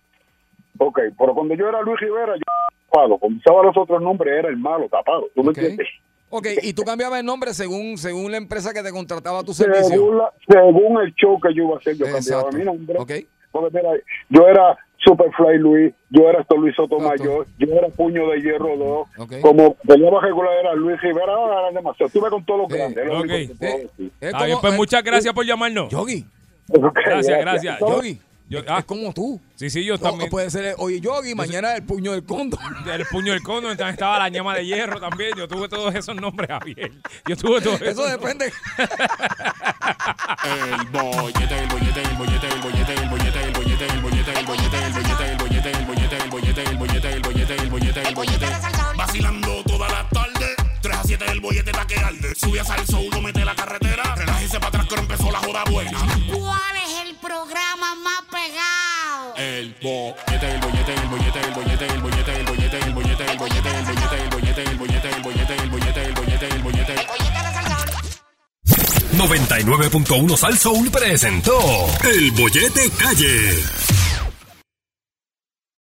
[0.78, 3.18] Ok, pero cuando yo era Luis Rivera, yo era tapado.
[3.18, 5.28] Cuando usaba los otros nombres, era el malo tapado.
[5.36, 5.88] ¿Tú me entiendes?
[6.30, 9.88] Ok, y tú cambiabas el nombre según, según la empresa que te contrataba tu servicio.
[9.88, 12.96] Según, la- según el show que yo iba a hacer, yo cambiaba mi nombre.
[13.00, 13.12] Ok.
[13.52, 13.92] Porque mira,
[14.30, 19.08] yo era Superfly Luis, yo era Héctor Luis Sotomayor, yo era Puño de Hierro 2.
[19.20, 19.34] Ok.
[19.42, 22.08] Como peleaba regular era Luis Rivera, ahora eran demasiado.
[22.08, 23.06] Estuve con todos los grandes.
[23.06, 23.24] es lo Ok.
[23.26, 24.12] único que puedo decir.
[24.20, 25.90] Está bien, pues muchas gracias por llamarnos.
[25.90, 26.26] Yogi.
[26.68, 27.80] Gracias, gracias.
[27.80, 28.20] Yo- Yogi.
[28.50, 28.80] Yo- ah.
[28.80, 29.40] es como tú.
[29.56, 30.30] Sí, sí, yo No, también.
[30.30, 32.60] puede ser hoy Yogi, mañana el puño del cóndor.
[32.86, 35.32] El puño del cono, entonces estaba la ñama de hierro también.
[35.36, 36.92] Yo tuve todos esos nombres, Javier.
[37.28, 38.52] Yo tuve todos Eso esos depende.
[40.44, 44.46] El bollete, el bollete, el bollete, el bollete, el bollete, el bollete, el bollete, el
[44.46, 48.02] bollete, el bollete, el bollete, el bollete, el bollete, el bollete, el bollete, el bollete,
[48.08, 48.46] el bollete.
[48.96, 50.56] Vacilando toda la tarde.
[50.82, 52.36] 3 a 7 el bollete está que arde.
[52.36, 54.16] Sube a salso, uno mete la carretera.
[54.16, 56.00] Relájese para atrás que empezó la joda buena.
[56.32, 56.77] ¿Cuál
[58.48, 59.36] pegado?
[59.38, 63.38] El bollete, el bollete, el bollete, el bollete, el bollete, el bollete, el bollete, el
[63.38, 66.96] bollete, el bollete, el bollete, el bollete, el bollete, el bollete, el bollete, el bollete.
[69.18, 71.60] 99.1 Sal Soul presentó
[72.04, 73.64] El Bollete Calle.